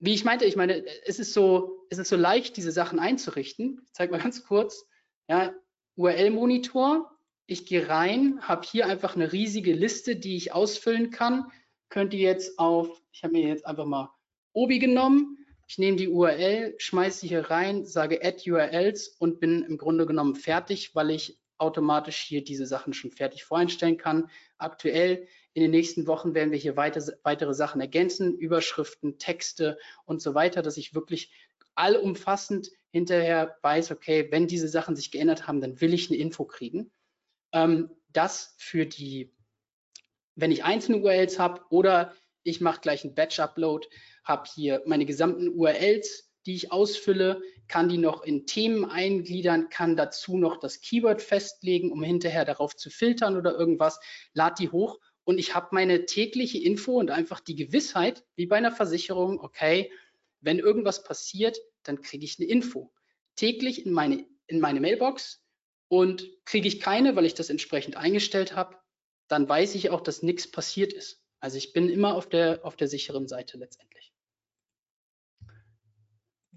[0.00, 3.80] wie ich meinte, ich meine, es ist so, es ist so leicht, diese Sachen einzurichten.
[3.84, 4.86] Ich zeige mal ganz kurz.
[5.28, 5.54] Ja,
[5.96, 7.10] URL-Monitor.
[7.46, 11.50] Ich gehe rein, habe hier einfach eine riesige Liste, die ich ausfüllen kann.
[11.88, 14.10] Könnt ihr jetzt auf, ich habe mir jetzt einfach mal
[14.54, 15.38] Obi genommen.
[15.66, 20.06] Ich nehme die URL, schmeiße sie hier rein, sage Add URLs und bin im Grunde
[20.06, 24.30] genommen fertig, weil ich automatisch hier diese Sachen schon fertig voreinstellen kann.
[24.58, 30.22] Aktuell in den nächsten Wochen werden wir hier weiter, weitere Sachen ergänzen, Überschriften, Texte und
[30.22, 31.32] so weiter, dass ich wirklich
[31.74, 36.44] allumfassend hinterher weiß, okay, wenn diese Sachen sich geändert haben, dann will ich eine Info
[36.44, 36.92] kriegen.
[37.52, 39.32] Ähm, das für die,
[40.36, 42.14] wenn ich einzelne URLs habe oder
[42.44, 43.88] ich mache gleich einen Batch-Upload,
[44.22, 49.96] habe hier meine gesamten URLs, die ich ausfülle, kann die noch in Themen eingliedern, kann
[49.96, 53.98] dazu noch das Keyword festlegen, um hinterher darauf zu filtern oder irgendwas,
[54.34, 58.56] lad die hoch und ich habe meine tägliche Info und einfach die Gewissheit, wie bei
[58.56, 59.90] einer Versicherung, okay,
[60.40, 62.92] wenn irgendwas passiert, dann kriege ich eine Info.
[63.34, 65.42] Täglich in meine, in meine Mailbox
[65.88, 68.76] und kriege ich keine, weil ich das entsprechend eingestellt habe,
[69.28, 71.23] dann weiß ich auch, dass nichts passiert ist.
[71.44, 74.14] Also ich bin immer auf der, auf der sicheren Seite letztendlich.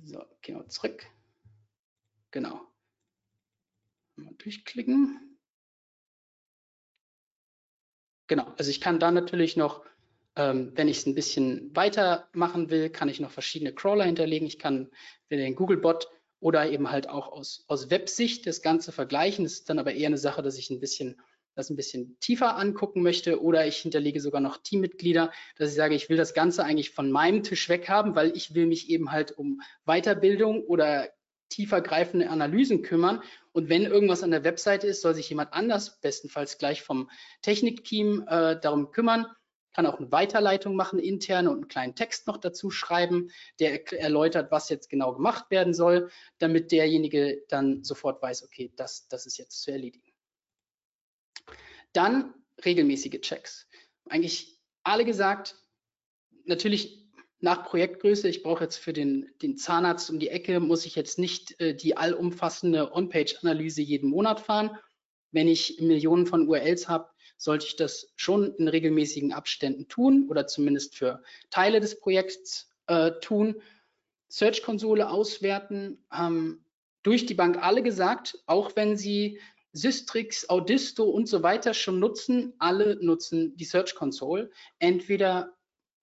[0.06, 1.06] So, gehen wir zurück.
[2.32, 2.62] Genau.
[4.16, 5.38] Mal durchklicken.
[8.28, 9.86] Genau, also ich kann da natürlich noch,
[10.38, 14.48] ähm, wenn ich es ein bisschen weiter machen will, kann ich noch verschiedene Crawler hinterlegen.
[14.48, 14.90] Ich kann
[15.30, 19.44] den Googlebot oder eben halt auch aus, aus Websicht das Ganze vergleichen.
[19.44, 21.20] Das ist dann aber eher eine Sache, dass ich ein bisschen
[21.58, 25.96] das ein bisschen tiefer angucken möchte oder ich hinterlege sogar noch Teammitglieder, dass ich sage,
[25.96, 29.12] ich will das Ganze eigentlich von meinem Tisch weg haben, weil ich will mich eben
[29.12, 31.10] halt um Weiterbildung oder
[31.50, 33.24] tiefer greifende Analysen kümmern.
[33.54, 37.10] Und wenn irgendwas an der Webseite ist, soll sich jemand anders, bestenfalls gleich vom
[37.42, 39.26] Technikteam, äh, darum kümmern
[39.74, 44.52] kann auch eine Weiterleitung machen, interne und einen kleinen Text noch dazu schreiben, der erläutert,
[44.52, 49.38] was jetzt genau gemacht werden soll, damit derjenige dann sofort weiß, okay, das, das ist
[49.38, 50.07] jetzt zu erledigen.
[51.98, 53.68] Dann regelmäßige Checks.
[54.08, 55.56] Eigentlich alle gesagt,
[56.46, 60.96] natürlich nach Projektgröße, ich brauche jetzt für den, den Zahnarzt um die Ecke, muss ich
[60.96, 64.78] jetzt nicht äh, die allumfassende On-Page-Analyse jeden Monat fahren.
[65.32, 70.46] Wenn ich Millionen von URLs habe, sollte ich das schon in regelmäßigen Abständen tun oder
[70.46, 73.60] zumindest für Teile des Projekts äh, tun.
[74.30, 76.64] Search-Konsole auswerten, haben
[77.02, 79.40] durch die Bank alle gesagt, auch wenn sie
[79.78, 85.56] Systrix, Audisto und so weiter schon nutzen, alle nutzen die Search Console, entweder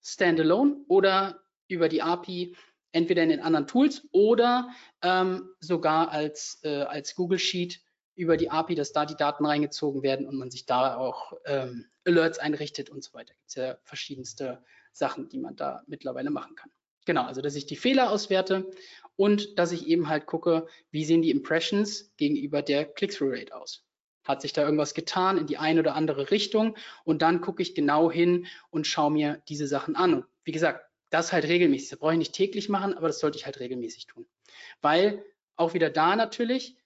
[0.02, 2.56] standalone oder über die API,
[2.92, 4.70] entweder in den anderen Tools oder
[5.02, 7.80] ähm, sogar als, äh, als Google Sheet
[8.14, 11.86] über die API, dass da die Daten reingezogen werden und man sich da auch ähm,
[12.06, 13.34] Alerts einrichtet und so weiter.
[13.34, 16.70] Gibt es ja verschiedenste Sachen, die man da mittlerweile machen kann.
[17.04, 18.70] Genau, also dass ich die Fehler auswerte
[19.16, 23.84] und dass ich eben halt gucke, wie sehen die Impressions gegenüber der Click-Through-Rate aus.
[24.24, 27.74] Hat sich da irgendwas getan in die eine oder andere Richtung und dann gucke ich
[27.74, 30.14] genau hin und schaue mir diese Sachen an.
[30.14, 31.90] Und wie gesagt, das halt regelmäßig.
[31.90, 34.26] Das brauche ich nicht täglich machen, aber das sollte ich halt regelmäßig tun.
[34.80, 35.24] Weil
[35.56, 36.76] auch wieder da natürlich,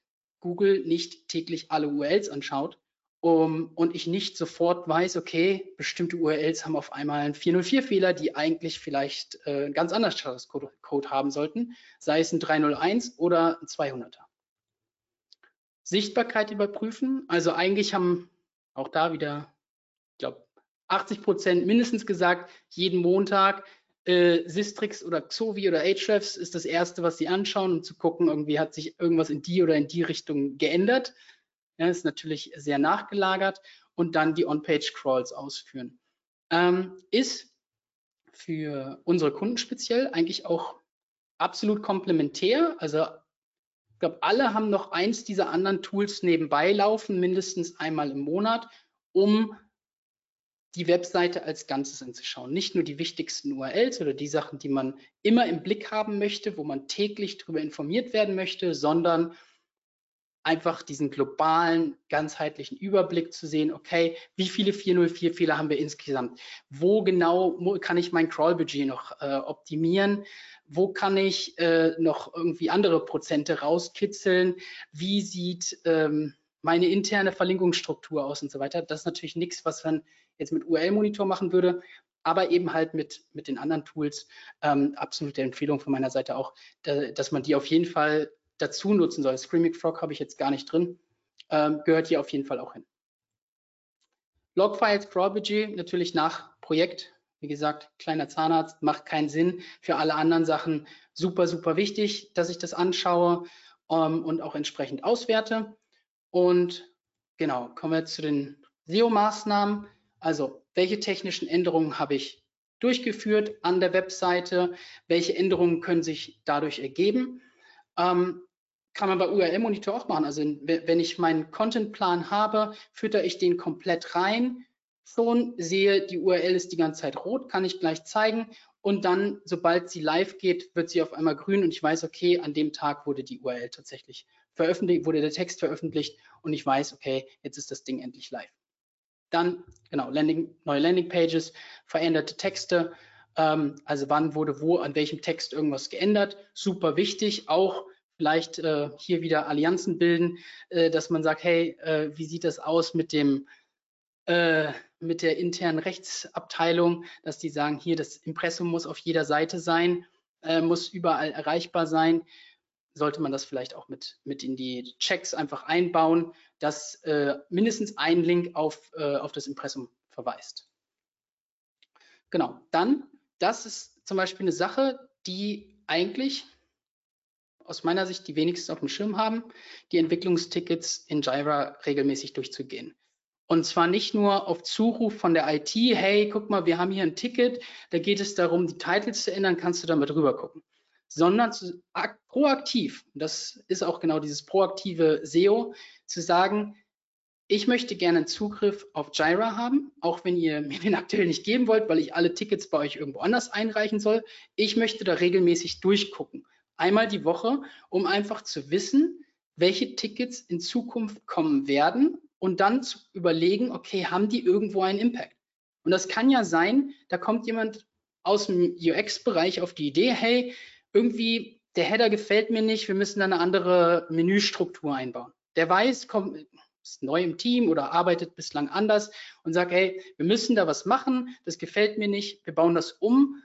[0.40, 2.78] Google nicht täglich alle URLs anschaut
[3.20, 8.36] um, und ich nicht sofort weiß, okay, bestimmte URLs haben auf einmal einen 404-Fehler, die
[8.36, 10.14] eigentlich vielleicht äh, einen ganz anderen
[10.80, 14.20] Code haben sollten, sei es ein 301 oder ein 200er.
[15.82, 18.30] Sichtbarkeit überprüfen, also eigentlich haben
[18.74, 19.52] auch da wieder,
[20.12, 20.46] ich glaube,
[20.86, 23.64] 80 Prozent mindestens gesagt, jeden Montag
[24.04, 28.28] äh, Sistrix oder Xovi oder Ahrefs ist das erste, was sie anschauen, um zu gucken,
[28.28, 31.14] irgendwie hat sich irgendwas in die oder in die Richtung geändert.
[31.78, 33.60] Ja, ist natürlich sehr nachgelagert
[33.94, 35.98] und dann die On-Page-Crawls ausführen.
[36.50, 37.54] Ähm, ist
[38.32, 40.80] für unsere Kunden speziell eigentlich auch
[41.38, 42.76] absolut komplementär.
[42.78, 43.06] Also
[43.92, 48.68] ich glaube, alle haben noch eins dieser anderen Tools nebenbei laufen, mindestens einmal im Monat,
[49.12, 49.56] um
[50.74, 52.52] die Webseite als Ganzes anzuschauen.
[52.52, 56.56] Nicht nur die wichtigsten URLs oder die Sachen, die man immer im Blick haben möchte,
[56.56, 59.34] wo man täglich darüber informiert werden möchte, sondern
[60.48, 66.40] einfach diesen globalen, ganzheitlichen Überblick zu sehen, okay, wie viele 404-Fehler haben wir insgesamt?
[66.70, 70.24] Wo genau kann ich mein Crawl-Budget noch äh, optimieren?
[70.66, 74.56] Wo kann ich äh, noch irgendwie andere Prozente rauskitzeln?
[74.90, 76.32] Wie sieht ähm,
[76.62, 78.80] meine interne Verlinkungsstruktur aus und so weiter?
[78.80, 80.02] Das ist natürlich nichts, was man
[80.38, 81.82] jetzt mit URL-Monitor machen würde,
[82.22, 84.26] aber eben halt mit, mit den anderen Tools.
[84.62, 88.92] Ähm, absolute Empfehlung von meiner Seite auch, da, dass man die auf jeden Fall dazu
[88.94, 89.38] nutzen soll.
[89.38, 90.98] Screaming Frog habe ich jetzt gar nicht drin,
[91.50, 92.84] ähm, gehört hier auf jeden Fall auch hin.
[94.54, 97.12] Logfiles, Budget, natürlich nach Projekt.
[97.40, 99.62] Wie gesagt, kleiner Zahnarzt macht keinen Sinn.
[99.80, 103.44] Für alle anderen Sachen super, super wichtig, dass ich das anschaue
[103.88, 105.76] ähm, und auch entsprechend auswerte.
[106.30, 106.92] Und
[107.36, 109.86] genau, kommen wir zu den SEO-Maßnahmen.
[110.18, 112.44] Also, welche technischen Änderungen habe ich
[112.80, 114.74] durchgeführt an der Webseite?
[115.06, 117.40] Welche Änderungen können sich dadurch ergeben?
[117.96, 118.42] Ähm,
[118.94, 120.24] kann man bei URL Monitor auch machen.
[120.24, 124.64] Also wenn ich meinen Contentplan habe, fütter ich den komplett rein.
[125.04, 128.48] Schon sehe, die URL ist die ganze Zeit rot, kann ich gleich zeigen.
[128.80, 132.40] Und dann, sobald sie live geht, wird sie auf einmal grün und ich weiß, okay,
[132.40, 136.92] an dem Tag wurde die URL tatsächlich veröffentlicht, wurde der Text veröffentlicht und ich weiß,
[136.92, 138.50] okay, jetzt ist das Ding endlich live.
[139.30, 141.52] Dann, genau, Landing, neue Landingpages,
[141.86, 142.92] veränderte Texte,
[143.36, 146.36] ähm, also wann wurde wo, an welchem Text irgendwas geändert.
[146.54, 147.84] Super wichtig, auch
[148.18, 152.58] vielleicht äh, hier wieder Allianzen bilden, äh, dass man sagt, hey, äh, wie sieht das
[152.58, 153.48] aus mit dem
[154.26, 159.60] äh, mit der internen Rechtsabteilung, dass die sagen, hier das Impressum muss auf jeder Seite
[159.60, 160.04] sein,
[160.42, 162.22] äh, muss überall erreichbar sein
[162.94, 167.96] sollte man das vielleicht auch mit, mit in die Checks einfach einbauen, dass äh, mindestens
[167.96, 170.68] ein Link auf, auf das Impressum verweist.
[172.30, 173.04] Genau, dann,
[173.38, 176.44] das ist zum Beispiel eine Sache, die eigentlich
[177.68, 179.44] aus meiner Sicht die wenigsten auf dem Schirm haben,
[179.92, 182.96] die Entwicklungstickets in Jira regelmäßig durchzugehen.
[183.46, 187.02] Und zwar nicht nur auf Zuruf von der IT, hey, guck mal, wir haben hier
[187.02, 190.62] ein Ticket, da geht es darum, die Titles zu ändern, kannst du damit rüber gucken
[191.08, 191.82] sondern zu,
[192.28, 195.74] proaktiv, das ist auch genau dieses proaktive SEO,
[196.06, 196.76] zu sagen,
[197.50, 201.44] ich möchte gerne einen Zugriff auf Jira haben, auch wenn ihr mir den aktuell nicht
[201.44, 204.22] geben wollt, weil ich alle Tickets bei euch irgendwo anders einreichen soll.
[204.54, 206.46] Ich möchte da regelmäßig durchgucken.
[206.78, 207.60] Einmal die Woche,
[207.90, 209.24] um einfach zu wissen,
[209.56, 214.98] welche Tickets in Zukunft kommen werden und dann zu überlegen, okay, haben die irgendwo einen
[214.98, 215.36] Impact?
[215.82, 217.86] Und das kann ja sein, da kommt jemand
[218.22, 220.54] aus dem UX-Bereich auf die Idee, hey,
[220.92, 225.32] irgendwie der Header gefällt mir nicht, wir müssen da eine andere Menüstruktur einbauen.
[225.56, 226.46] Der weiß, kommt,
[226.82, 229.10] ist neu im Team oder arbeitet bislang anders
[229.42, 232.92] und sagt, hey, wir müssen da was machen, das gefällt mir nicht, wir bauen das
[232.92, 233.42] um.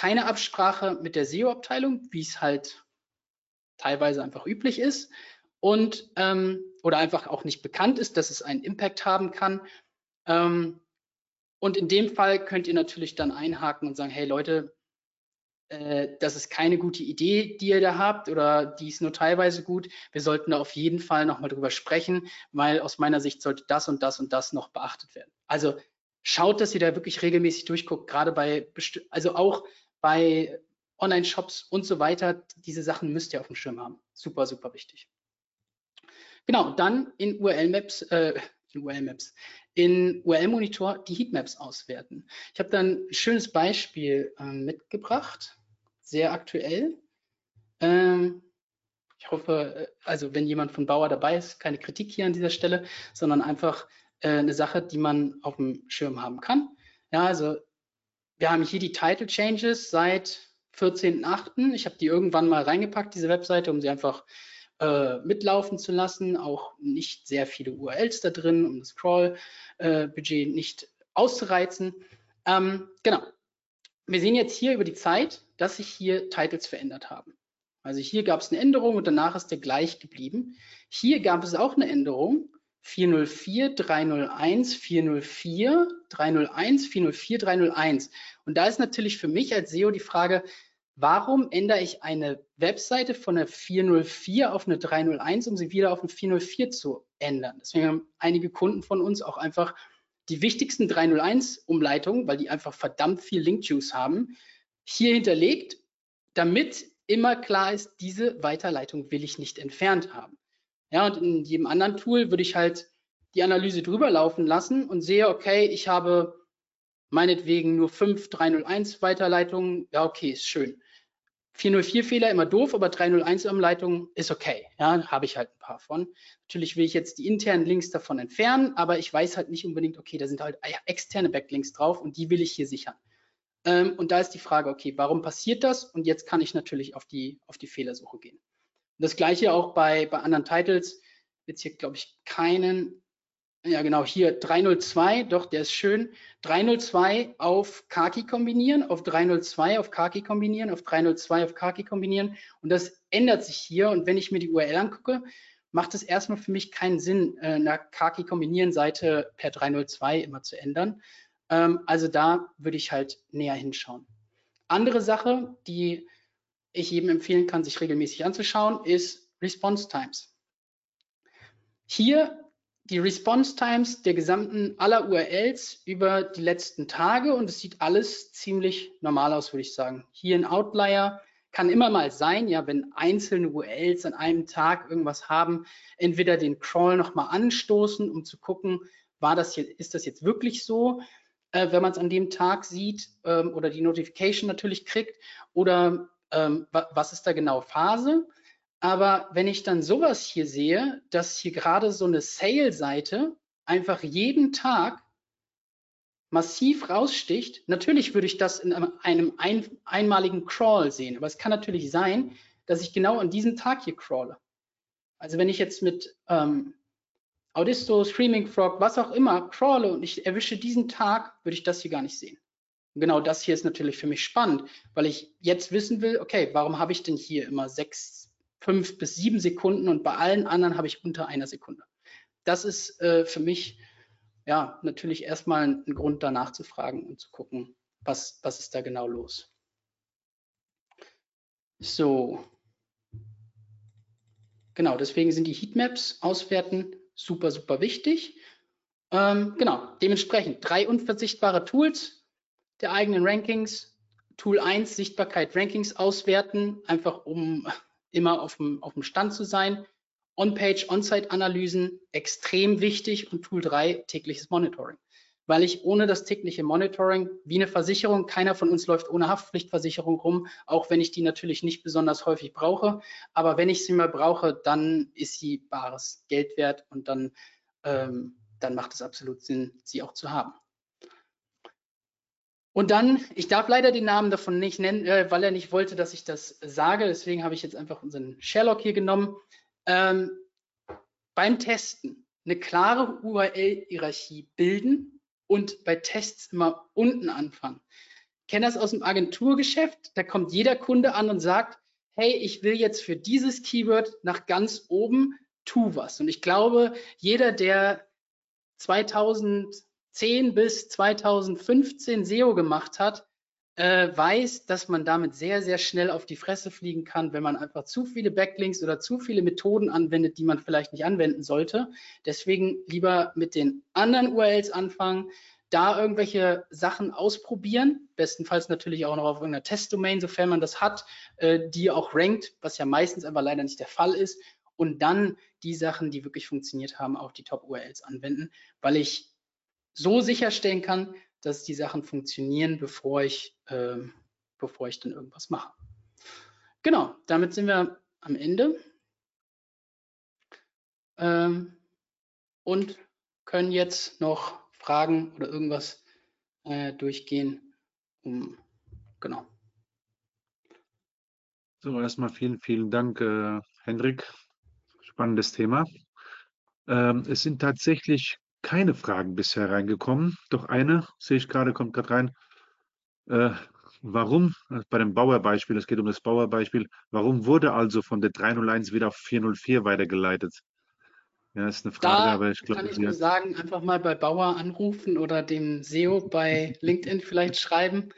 [0.00, 2.86] Keine Absprache mit der SEO-Abteilung, wie es halt
[3.76, 5.12] teilweise einfach üblich ist
[5.60, 9.60] und ähm, oder einfach auch nicht bekannt ist, dass es einen Impact haben kann.
[10.24, 10.80] Ähm,
[11.58, 14.74] und in dem Fall könnt ihr natürlich dann einhaken und sagen, hey Leute,
[15.68, 19.62] äh, das ist keine gute Idee, die ihr da habt oder die ist nur teilweise
[19.62, 19.90] gut.
[20.12, 23.86] Wir sollten da auf jeden Fall nochmal drüber sprechen, weil aus meiner Sicht sollte das
[23.86, 25.30] und das und das noch beachtet werden.
[25.46, 25.76] Also
[26.22, 28.66] schaut, dass ihr da wirklich regelmäßig durchguckt, gerade bei,
[29.10, 29.62] also auch
[30.00, 30.60] bei
[30.98, 32.44] Online-Shops und so weiter.
[32.56, 34.00] Diese Sachen müsst ihr auf dem Schirm haben.
[34.12, 35.08] Super, super wichtig.
[36.46, 38.34] Genau, dann in URL-Maps, äh,
[38.72, 39.34] in URL-Maps,
[39.74, 42.28] in URL-Monitor die Heatmaps auswerten.
[42.52, 45.56] Ich habe dann ein schönes Beispiel äh, mitgebracht
[46.10, 46.98] sehr aktuell.
[47.80, 48.42] Ähm,
[49.18, 52.50] ich hoffe, äh, also wenn jemand von Bauer dabei ist, keine Kritik hier an dieser
[52.50, 52.84] Stelle,
[53.14, 53.86] sondern einfach
[54.20, 56.68] äh, eine Sache, die man auf dem Schirm haben kann.
[57.12, 57.56] Ja, also
[58.40, 60.40] wir haben hier die Title Changes seit
[60.76, 61.74] 14.8.
[61.74, 64.24] Ich habe die irgendwann mal reingepackt, diese Webseite, um sie einfach
[64.80, 66.38] äh, mitlaufen zu lassen.
[66.38, 71.94] Auch nicht sehr viele URLs da drin, um das Scroll-Budget äh, nicht auszureizen.
[72.46, 73.22] Ähm, genau.
[74.06, 77.34] Wir sehen jetzt hier über die Zeit, dass sich hier Titles verändert haben.
[77.82, 80.56] Also hier gab es eine Änderung und danach ist der gleich geblieben.
[80.88, 82.48] Hier gab es auch eine Änderung.
[82.82, 88.10] 404, 301, 404, 301, 404, 301.
[88.46, 90.42] Und da ist natürlich für mich als SEO die Frage,
[90.96, 96.00] warum ändere ich eine Webseite von einer 404 auf eine 301, um sie wieder auf
[96.00, 97.58] eine 404 zu ändern?
[97.60, 99.74] Deswegen haben einige Kunden von uns auch einfach
[100.28, 104.36] die wichtigsten 301-Umleitungen, weil die einfach verdammt viel Link-Juice haben,
[104.84, 105.76] hier hinterlegt,
[106.34, 110.38] damit immer klar ist, diese Weiterleitung will ich nicht entfernt haben.
[110.90, 112.90] Ja, und in jedem anderen Tool würde ich halt
[113.34, 116.34] die Analyse drüber laufen lassen und sehe, okay, ich habe
[117.10, 119.88] meinetwegen nur fünf 301 Weiterleitungen.
[119.92, 120.80] Ja, okay, ist schön.
[121.54, 124.66] 404 Fehler immer doof, aber 301 Umleitungen ist okay.
[124.78, 126.08] Ja, habe ich halt ein paar von.
[126.44, 129.98] Natürlich will ich jetzt die internen Links davon entfernen, aber ich weiß halt nicht unbedingt,
[129.98, 132.94] okay, da sind halt externe Backlinks drauf und die will ich hier sichern.
[133.64, 135.84] Ähm, und da ist die Frage, okay, warum passiert das?
[135.84, 138.40] Und jetzt kann ich natürlich auf die, auf die Fehlersuche gehen.
[139.00, 141.00] Und das gleiche auch bei, bei anderen Titles.
[141.46, 143.02] Jetzt hier, glaube ich, keinen.
[143.64, 146.10] Ja, genau, hier 302, doch, der ist schön.
[146.42, 152.36] 302 auf Kaki kombinieren, auf 302 auf Kaki kombinieren, auf 302 auf Kaki kombinieren.
[152.60, 153.88] Und das ändert sich hier.
[153.88, 155.22] Und wenn ich mir die URL angucke,
[155.72, 160.42] macht es erstmal für mich keinen Sinn, äh, eine Kaki kombinieren Seite per 302 immer
[160.42, 161.00] zu ändern,
[161.48, 164.06] ähm, also da würde ich halt näher hinschauen.
[164.68, 166.06] Andere Sache, die
[166.72, 170.34] ich jedem empfehlen kann, sich regelmäßig anzuschauen, ist Response Times.
[171.86, 172.38] Hier
[172.84, 178.32] die Response Times der gesamten aller URLs über die letzten Tage und es sieht alles
[178.32, 180.04] ziemlich normal aus, würde ich sagen.
[180.12, 181.20] Hier ein Outlier
[181.52, 185.66] kann immer mal sein, ja, wenn einzelne URLs an einem Tag irgendwas haben,
[185.98, 188.80] entweder den Crawl nochmal anstoßen, um zu gucken,
[189.18, 191.00] war das jetzt, ist das jetzt wirklich so?
[191.52, 195.16] äh, wenn man es an dem Tag sieht ähm, oder die Notification natürlich kriegt
[195.52, 198.26] oder ähm, was ist da genau Phase.
[198.80, 204.52] Aber wenn ich dann sowas hier sehe, dass hier gerade so eine Sale-Seite einfach jeden
[204.52, 205.02] Tag
[206.30, 208.92] massiv raussticht, natürlich würde ich das in einem
[209.38, 213.84] ein, einmaligen Crawl sehen, aber es kann natürlich sein, dass ich genau an diesem Tag
[213.84, 214.38] hier crawle.
[215.18, 216.74] Also wenn ich jetzt mit ähm,
[217.52, 221.82] Audisto, Screaming Frog, was auch immer, crawle und ich erwische diesen Tag, würde ich das
[221.82, 222.38] hier gar nicht sehen.
[222.94, 226.78] Genau das hier ist natürlich für mich spannend, weil ich jetzt wissen will, okay, warum
[226.78, 230.86] habe ich denn hier immer sechs, fünf bis sieben Sekunden und bei allen anderen habe
[230.86, 231.84] ich unter einer Sekunde.
[232.44, 233.78] Das ist äh, für mich
[234.46, 238.74] ja natürlich erstmal ein, ein Grund danach zu fragen und zu gucken, was, was ist
[238.74, 239.52] da genau los.
[241.78, 242.44] So.
[244.74, 248.38] Genau, deswegen sind die Heatmaps auswerten super, super wichtig.
[249.10, 252.19] Ähm, genau, dementsprechend drei unverzichtbare Tools
[252.80, 253.96] der eigenen Rankings,
[254.36, 257.66] Tool 1 Sichtbarkeit Rankings auswerten, einfach um
[258.10, 259.86] immer auf dem, auf dem Stand zu sein.
[260.36, 264.96] On-Page, On-Site-Analysen, extrem wichtig und Tool 3 tägliches Monitoring.
[265.46, 270.18] Weil ich ohne das tägliche Monitoring, wie eine Versicherung, keiner von uns läuft ohne Haftpflichtversicherung
[270.18, 273.00] rum, auch wenn ich die natürlich nicht besonders häufig brauche.
[273.34, 277.32] Aber wenn ich sie mal brauche, dann ist sie bares Geld wert und dann,
[277.84, 280.52] ähm, dann macht es absolut Sinn, sie auch zu haben.
[282.72, 285.96] Und dann, ich darf leider den Namen davon nicht nennen, äh, weil er nicht wollte,
[285.96, 287.06] dass ich das sage.
[287.06, 289.36] Deswegen habe ich jetzt einfach unseren Sherlock hier genommen.
[289.86, 290.30] Ähm,
[291.34, 297.80] beim Testen eine klare URL-Hierarchie bilden und bei Tests immer unten anfangen.
[298.42, 300.16] Ich kenne das aus dem Agenturgeschäft.
[300.16, 301.78] Da kommt jeder Kunde an und sagt,
[302.16, 306.20] hey, ich will jetzt für dieses Keyword nach ganz oben, tu was.
[306.20, 308.06] Und ich glaube, jeder, der
[308.78, 309.74] 2000
[310.12, 313.26] 2010 bis 2015 SEO gemacht hat,
[313.76, 317.56] äh, weiß, dass man damit sehr, sehr schnell auf die Fresse fliegen kann, wenn man
[317.56, 321.88] einfach zu viele Backlinks oder zu viele Methoden anwendet, die man vielleicht nicht anwenden sollte.
[322.26, 325.30] Deswegen lieber mit den anderen URLs anfangen,
[325.70, 331.04] da irgendwelche Sachen ausprobieren, bestenfalls natürlich auch noch auf irgendeiner Testdomain, sofern man das hat,
[331.36, 334.42] äh, die auch rankt, was ja meistens aber leider nicht der Fall ist.
[334.76, 338.50] Und dann die Sachen, die wirklich funktioniert haben, auch die Top-URLs anwenden,
[338.80, 339.29] weil ich
[340.00, 343.96] so sicherstellen kann, dass die Sachen funktionieren, bevor ich, äh,
[344.58, 345.72] bevor ich dann irgendwas mache.
[346.82, 348.78] Genau, damit sind wir am Ende
[351.18, 351.76] ähm,
[352.64, 352.98] und
[353.44, 356.02] können jetzt noch Fragen oder irgendwas
[356.64, 357.74] äh, durchgehen.
[358.22, 358.58] Um,
[359.20, 359.46] genau.
[361.80, 364.30] So, erstmal vielen, vielen Dank, äh, Hendrik.
[365.02, 365.84] Spannendes Thema.
[366.86, 370.36] Ähm, es sind tatsächlich keine Fragen bisher reingekommen.
[370.50, 372.30] Doch eine, sehe ich gerade, kommt gerade rein.
[373.28, 373.50] Äh,
[374.02, 378.30] warum, äh, bei dem Bauerbeispiel, es geht um das Bauerbeispiel, warum wurde also von der
[378.30, 380.60] 301 wieder auf 404 weitergeleitet?
[381.54, 382.82] Ja, ist eine Frage, da aber ich glaube.
[382.82, 387.58] Kann ich nur sagen, einfach mal bei Bauer anrufen oder dem SEO bei LinkedIn vielleicht
[387.58, 388.10] schreiben,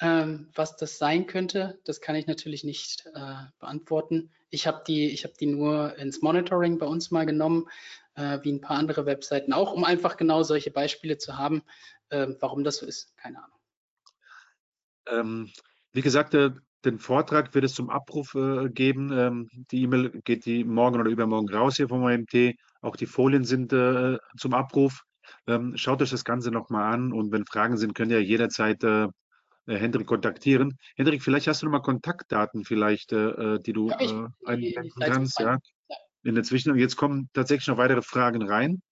[0.00, 1.78] ähm, was das sein könnte.
[1.84, 4.30] Das kann ich natürlich nicht äh, beantworten.
[4.50, 7.68] Ich habe die, ich die nur ins Monitoring bei uns mal genommen
[8.14, 11.62] äh, wie ein paar andere Webseiten auch, um einfach genau solche Beispiele zu haben.
[12.10, 13.58] Äh, warum das so ist, keine Ahnung.
[15.06, 15.52] Ähm,
[15.92, 16.50] wie gesagt, äh,
[16.84, 19.10] den Vortrag wird es zum Abruf äh, geben.
[19.12, 22.54] Ähm, die E-Mail geht die morgen oder übermorgen raus hier vom OMT.
[22.80, 25.02] Auch die Folien sind äh, zum Abruf.
[25.46, 28.82] Ähm, schaut euch das Ganze nochmal an und wenn Fragen sind, könnt ihr jederzeit
[29.76, 30.78] Hendrik kontaktieren.
[30.96, 34.12] Hendrik, vielleicht hast du nochmal Kontaktdaten vielleicht, die du ja, ich,
[34.44, 35.38] einblenden kannst.
[35.38, 35.58] Ja
[36.28, 36.80] in der Zwischenzeit.
[36.80, 38.82] Jetzt kommen tatsächlich noch weitere Fragen rein.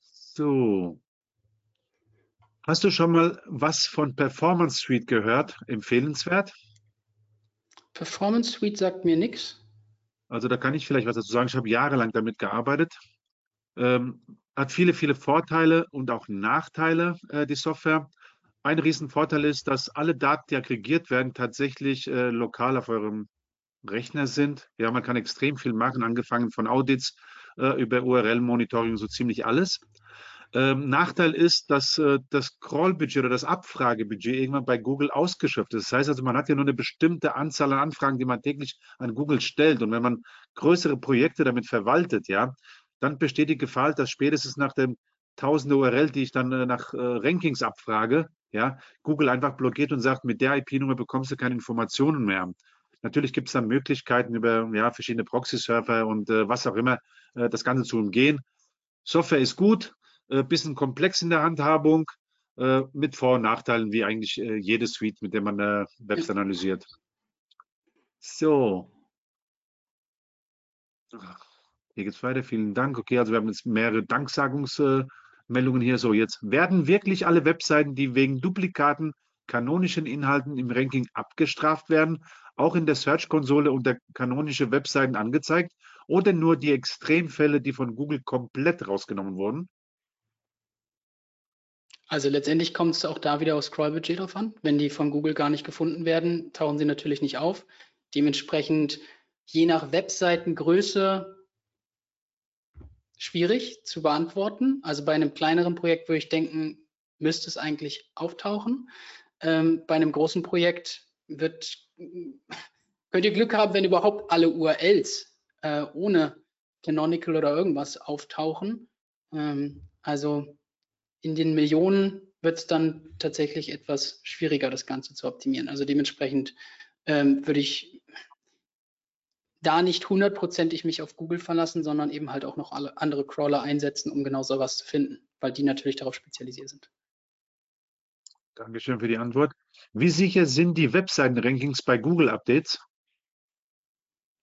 [0.00, 1.00] So.
[2.66, 5.58] Hast du schon mal was von Performance Suite gehört?
[5.66, 6.52] Empfehlenswert?
[7.94, 9.64] Performance Suite sagt mir nichts.
[10.28, 11.48] Also da kann ich vielleicht was dazu sagen.
[11.48, 12.96] Ich habe jahrelang damit gearbeitet.
[13.76, 14.22] Ähm,
[14.54, 18.08] hat viele, viele Vorteile und auch Nachteile, äh, die Software.
[18.62, 23.28] Ein Riesenvorteil ist, dass alle Daten, die aggregiert werden, tatsächlich äh, lokal auf eurem
[23.88, 24.68] Rechner sind.
[24.76, 27.16] Ja, man kann extrem viel machen, angefangen von Audits
[27.56, 29.80] äh, über URL-Monitoring, so ziemlich alles.
[30.52, 35.92] Ähm, Nachteil ist, dass äh, das Crawl-Budget oder das Abfragebudget irgendwann bei Google ausgeschöpft ist.
[35.92, 38.78] Das heißt also, man hat ja nur eine bestimmte Anzahl an Anfragen, die man täglich
[38.98, 39.80] an Google stellt.
[39.80, 40.22] Und wenn man
[40.56, 42.52] größere Projekte damit verwaltet, ja,
[42.98, 44.96] dann besteht die Gefahr, dass spätestens nach dem
[45.36, 50.00] tausende URL, die ich dann äh, nach äh, Rankings abfrage, ja, Google einfach blockiert und
[50.00, 52.52] sagt, mit der IP-Nummer bekommst du keine Informationen mehr.
[53.02, 56.98] Natürlich gibt es dann Möglichkeiten über ja, verschiedene Proxy-Server und äh, was auch immer,
[57.34, 58.40] äh, das Ganze zu umgehen.
[59.04, 59.94] Software ist gut,
[60.28, 62.10] äh, bisschen komplex in der Handhabung,
[62.56, 66.28] äh, mit Vor- und Nachteilen, wie eigentlich äh, jede Suite, mit der man äh, Webs
[66.28, 66.84] analysiert.
[68.18, 68.90] So.
[71.10, 72.44] Hier geht es weiter.
[72.44, 72.98] Vielen Dank.
[72.98, 74.04] Okay, also wir haben jetzt mehrere
[75.50, 75.98] Danksagungsmeldungen hier.
[75.98, 79.12] So, jetzt werden wirklich alle Webseiten, die wegen Duplikaten
[79.46, 82.24] kanonischen Inhalten im Ranking abgestraft werden,
[82.56, 85.72] auch in der Search-Konsole unter kanonische Webseiten angezeigt
[86.06, 89.68] oder nur die Extremfälle, die von Google komplett rausgenommen wurden?
[92.06, 94.54] Also letztendlich kommt es auch da wieder auf Scrollbudget drauf an.
[94.62, 97.66] Wenn die von Google gar nicht gefunden werden, tauchen sie natürlich nicht auf.
[98.14, 98.98] Dementsprechend
[99.46, 101.39] je nach Webseitengröße
[103.20, 104.80] schwierig zu beantworten.
[104.82, 106.78] Also bei einem kleineren Projekt würde ich denken,
[107.18, 108.88] müsste es eigentlich auftauchen.
[109.42, 111.86] Ähm, bei einem großen Projekt wird
[113.10, 116.42] könnt ihr Glück haben, wenn überhaupt alle URLs äh, ohne
[116.82, 118.88] Canonical oder irgendwas auftauchen.
[119.34, 120.56] Ähm, also
[121.20, 125.68] in den Millionen wird es dann tatsächlich etwas schwieriger, das Ganze zu optimieren.
[125.68, 126.54] Also dementsprechend
[127.04, 127.99] ähm, würde ich
[129.62, 133.62] da nicht hundertprozentig mich auf Google verlassen, sondern eben halt auch noch alle andere Crawler
[133.62, 136.90] einsetzen, um genau sowas zu finden, weil die natürlich darauf spezialisiert sind.
[138.54, 139.52] Dankeschön für die Antwort.
[139.92, 142.78] Wie sicher sind die Webseiten-Rankings bei Google Updates?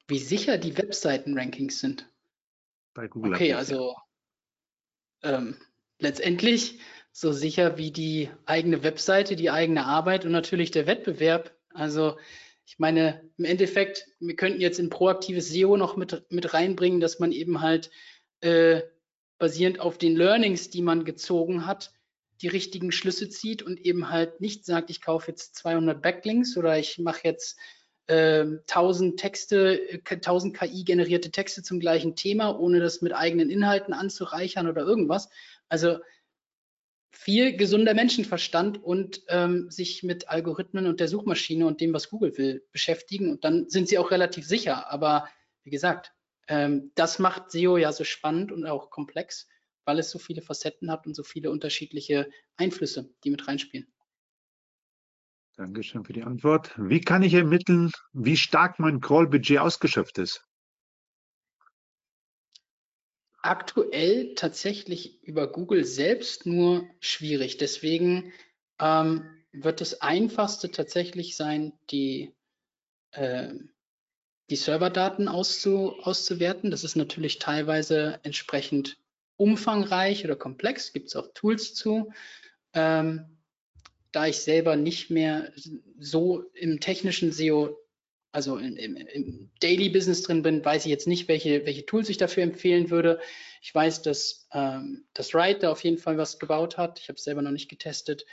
[0.07, 2.09] Wie sicher die Webseiten-Rankings sind?
[2.93, 3.71] Bei Google okay, Updates.
[3.71, 3.95] also
[5.23, 5.57] ähm,
[5.99, 6.79] letztendlich
[7.11, 11.55] so sicher wie die eigene Webseite, die eigene Arbeit und natürlich der Wettbewerb.
[11.73, 12.17] Also
[12.67, 17.17] ich meine, im Endeffekt, wir könnten jetzt in proaktives SEO noch mit, mit reinbringen, dass
[17.17, 17.89] man eben halt
[18.41, 18.81] äh,
[19.37, 21.93] basierend auf den Learnings, die man gezogen hat,
[22.41, 26.77] die richtigen Schlüsse zieht und eben halt nicht sagt, ich kaufe jetzt 200 Backlinks oder
[26.77, 27.57] ich mache jetzt
[28.07, 34.67] äh, 1000 Texte, 1000 KI-generierte Texte zum gleichen Thema, ohne das mit eigenen Inhalten anzureichern
[34.67, 35.29] oder irgendwas.
[35.69, 35.99] Also
[37.17, 42.37] viel gesunder Menschenverstand und ähm, sich mit Algorithmen und der Suchmaschine und dem, was Google
[42.37, 43.31] will, beschäftigen.
[43.31, 44.91] Und dann sind sie auch relativ sicher.
[44.91, 45.27] Aber
[45.63, 46.13] wie gesagt,
[46.47, 49.47] ähm, das macht SEO ja so spannend und auch komplex,
[49.83, 53.91] weil es so viele Facetten hat und so viele unterschiedliche Einflüsse, die mit reinspielen.
[55.55, 56.71] Dankeschön für die Antwort.
[56.77, 60.45] Wie kann ich ermitteln, wie stark mein Crawl-Budget ausgeschöpft ist?
[63.47, 67.57] Aktuell tatsächlich über Google selbst nur schwierig.
[67.57, 68.33] Deswegen
[68.79, 72.33] ähm, wird das Einfachste tatsächlich sein, die,
[73.11, 73.53] äh,
[74.49, 76.71] die Serverdaten auszu, auszuwerten.
[76.71, 78.97] Das ist natürlich teilweise entsprechend
[79.37, 82.11] umfangreich oder komplex, gibt es auch Tools zu.
[82.73, 83.37] Ähm,
[84.11, 85.53] da ich selber nicht mehr
[85.99, 87.77] so im technischen SEO
[88.37, 92.07] also im, im, im, Daily Business drin bin, weiß ich jetzt nicht, welche, welche Tools
[92.07, 93.19] ich dafür empfehlen würde.
[93.63, 96.99] Ich weiß, dass ähm, das Ride da auf jeden Fall was gebaut hat.
[96.99, 98.27] Ich habe es selber noch nicht getestet.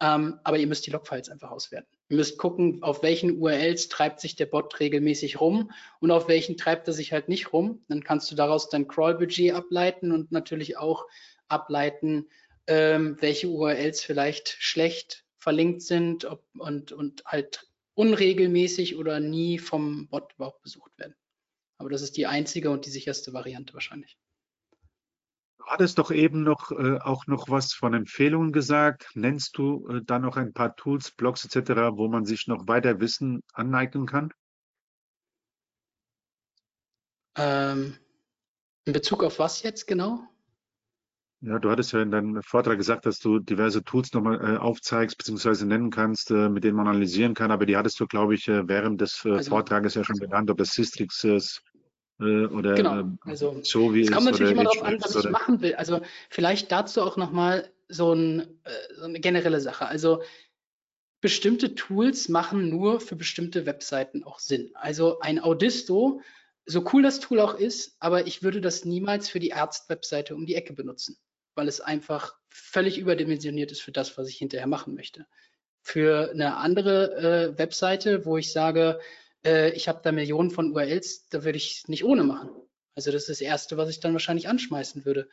[0.00, 1.88] Ähm, aber ihr müsst die Logfiles einfach auswerten.
[2.08, 6.56] Ihr müsst gucken, auf welchen URLs treibt sich der Bot regelmäßig rum und auf welchen
[6.56, 7.82] treibt er sich halt nicht rum.
[7.88, 11.04] Dann kannst du daraus dein Crawl-Budget ableiten und natürlich auch
[11.48, 12.28] ableiten,
[12.68, 17.66] ähm, welche URLs vielleicht schlecht verlinkt sind ob, und, und halt
[17.98, 21.16] unregelmäßig oder nie vom Bot überhaupt besucht werden.
[21.78, 24.16] Aber das ist die einzige und die sicherste Variante wahrscheinlich.
[25.58, 29.10] Du hattest doch eben noch äh, auch noch was von Empfehlungen gesagt.
[29.14, 33.00] Nennst du äh, da noch ein paar Tools, Blogs etc., wo man sich noch weiter
[33.00, 34.32] Wissen aneignen kann?
[37.36, 37.98] Ähm,
[38.84, 40.20] in Bezug auf was jetzt genau?
[41.40, 45.16] Ja, du hattest ja in deinem Vortrag gesagt, dass du diverse Tools nochmal äh, aufzeigst
[45.18, 45.66] bzw.
[45.66, 48.66] nennen kannst, äh, mit denen man analysieren kann, aber die hattest du, glaube ich, äh,
[48.66, 51.62] während des äh, also, Vortrages ja schon genannt, ob das Systrix ist
[52.18, 55.30] äh, oder genau, ähm, also, so wie es kommt natürlich immer darauf an, was ich
[55.30, 55.76] machen will.
[55.76, 59.86] Also vielleicht dazu auch nochmal so, ein, äh, so eine generelle Sache.
[59.86, 60.22] Also
[61.20, 64.72] bestimmte Tools machen nur für bestimmte Webseiten auch Sinn.
[64.74, 66.20] Also ein Audisto,
[66.66, 70.44] so cool das Tool auch ist, aber ich würde das niemals für die Arzt-Webseite um
[70.44, 71.16] die Ecke benutzen
[71.58, 75.26] weil es einfach völlig überdimensioniert ist für das, was ich hinterher machen möchte.
[75.82, 79.00] Für eine andere äh, Webseite, wo ich sage,
[79.44, 82.50] äh, ich habe da Millionen von URLs, da würde ich nicht ohne machen.
[82.94, 85.28] Also das ist das Erste, was ich dann wahrscheinlich anschmeißen würde.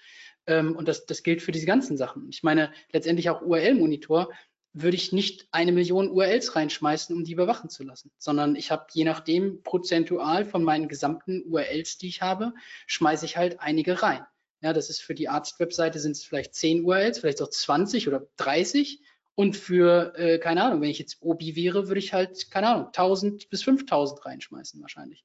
[0.48, 2.28] Ähm, und das, das gilt für diese ganzen Sachen.
[2.30, 4.32] Ich meine, letztendlich auch URL-Monitor
[4.74, 8.88] würde ich nicht eine Million URLs reinschmeißen, um die überwachen zu lassen, sondern ich habe
[8.92, 12.54] je nachdem prozentual von meinen gesamten URLs, die ich habe,
[12.88, 14.26] schmeiße ich halt einige rein.
[14.66, 18.26] Ja, das ist für die Arzt-Webseite sind es vielleicht 10 URLs, vielleicht auch 20 oder
[18.38, 19.00] 30.
[19.36, 22.88] Und für, äh, keine Ahnung, wenn ich jetzt OBI wäre, würde ich halt, keine Ahnung,
[22.88, 25.24] 1000 bis 5000 reinschmeißen wahrscheinlich.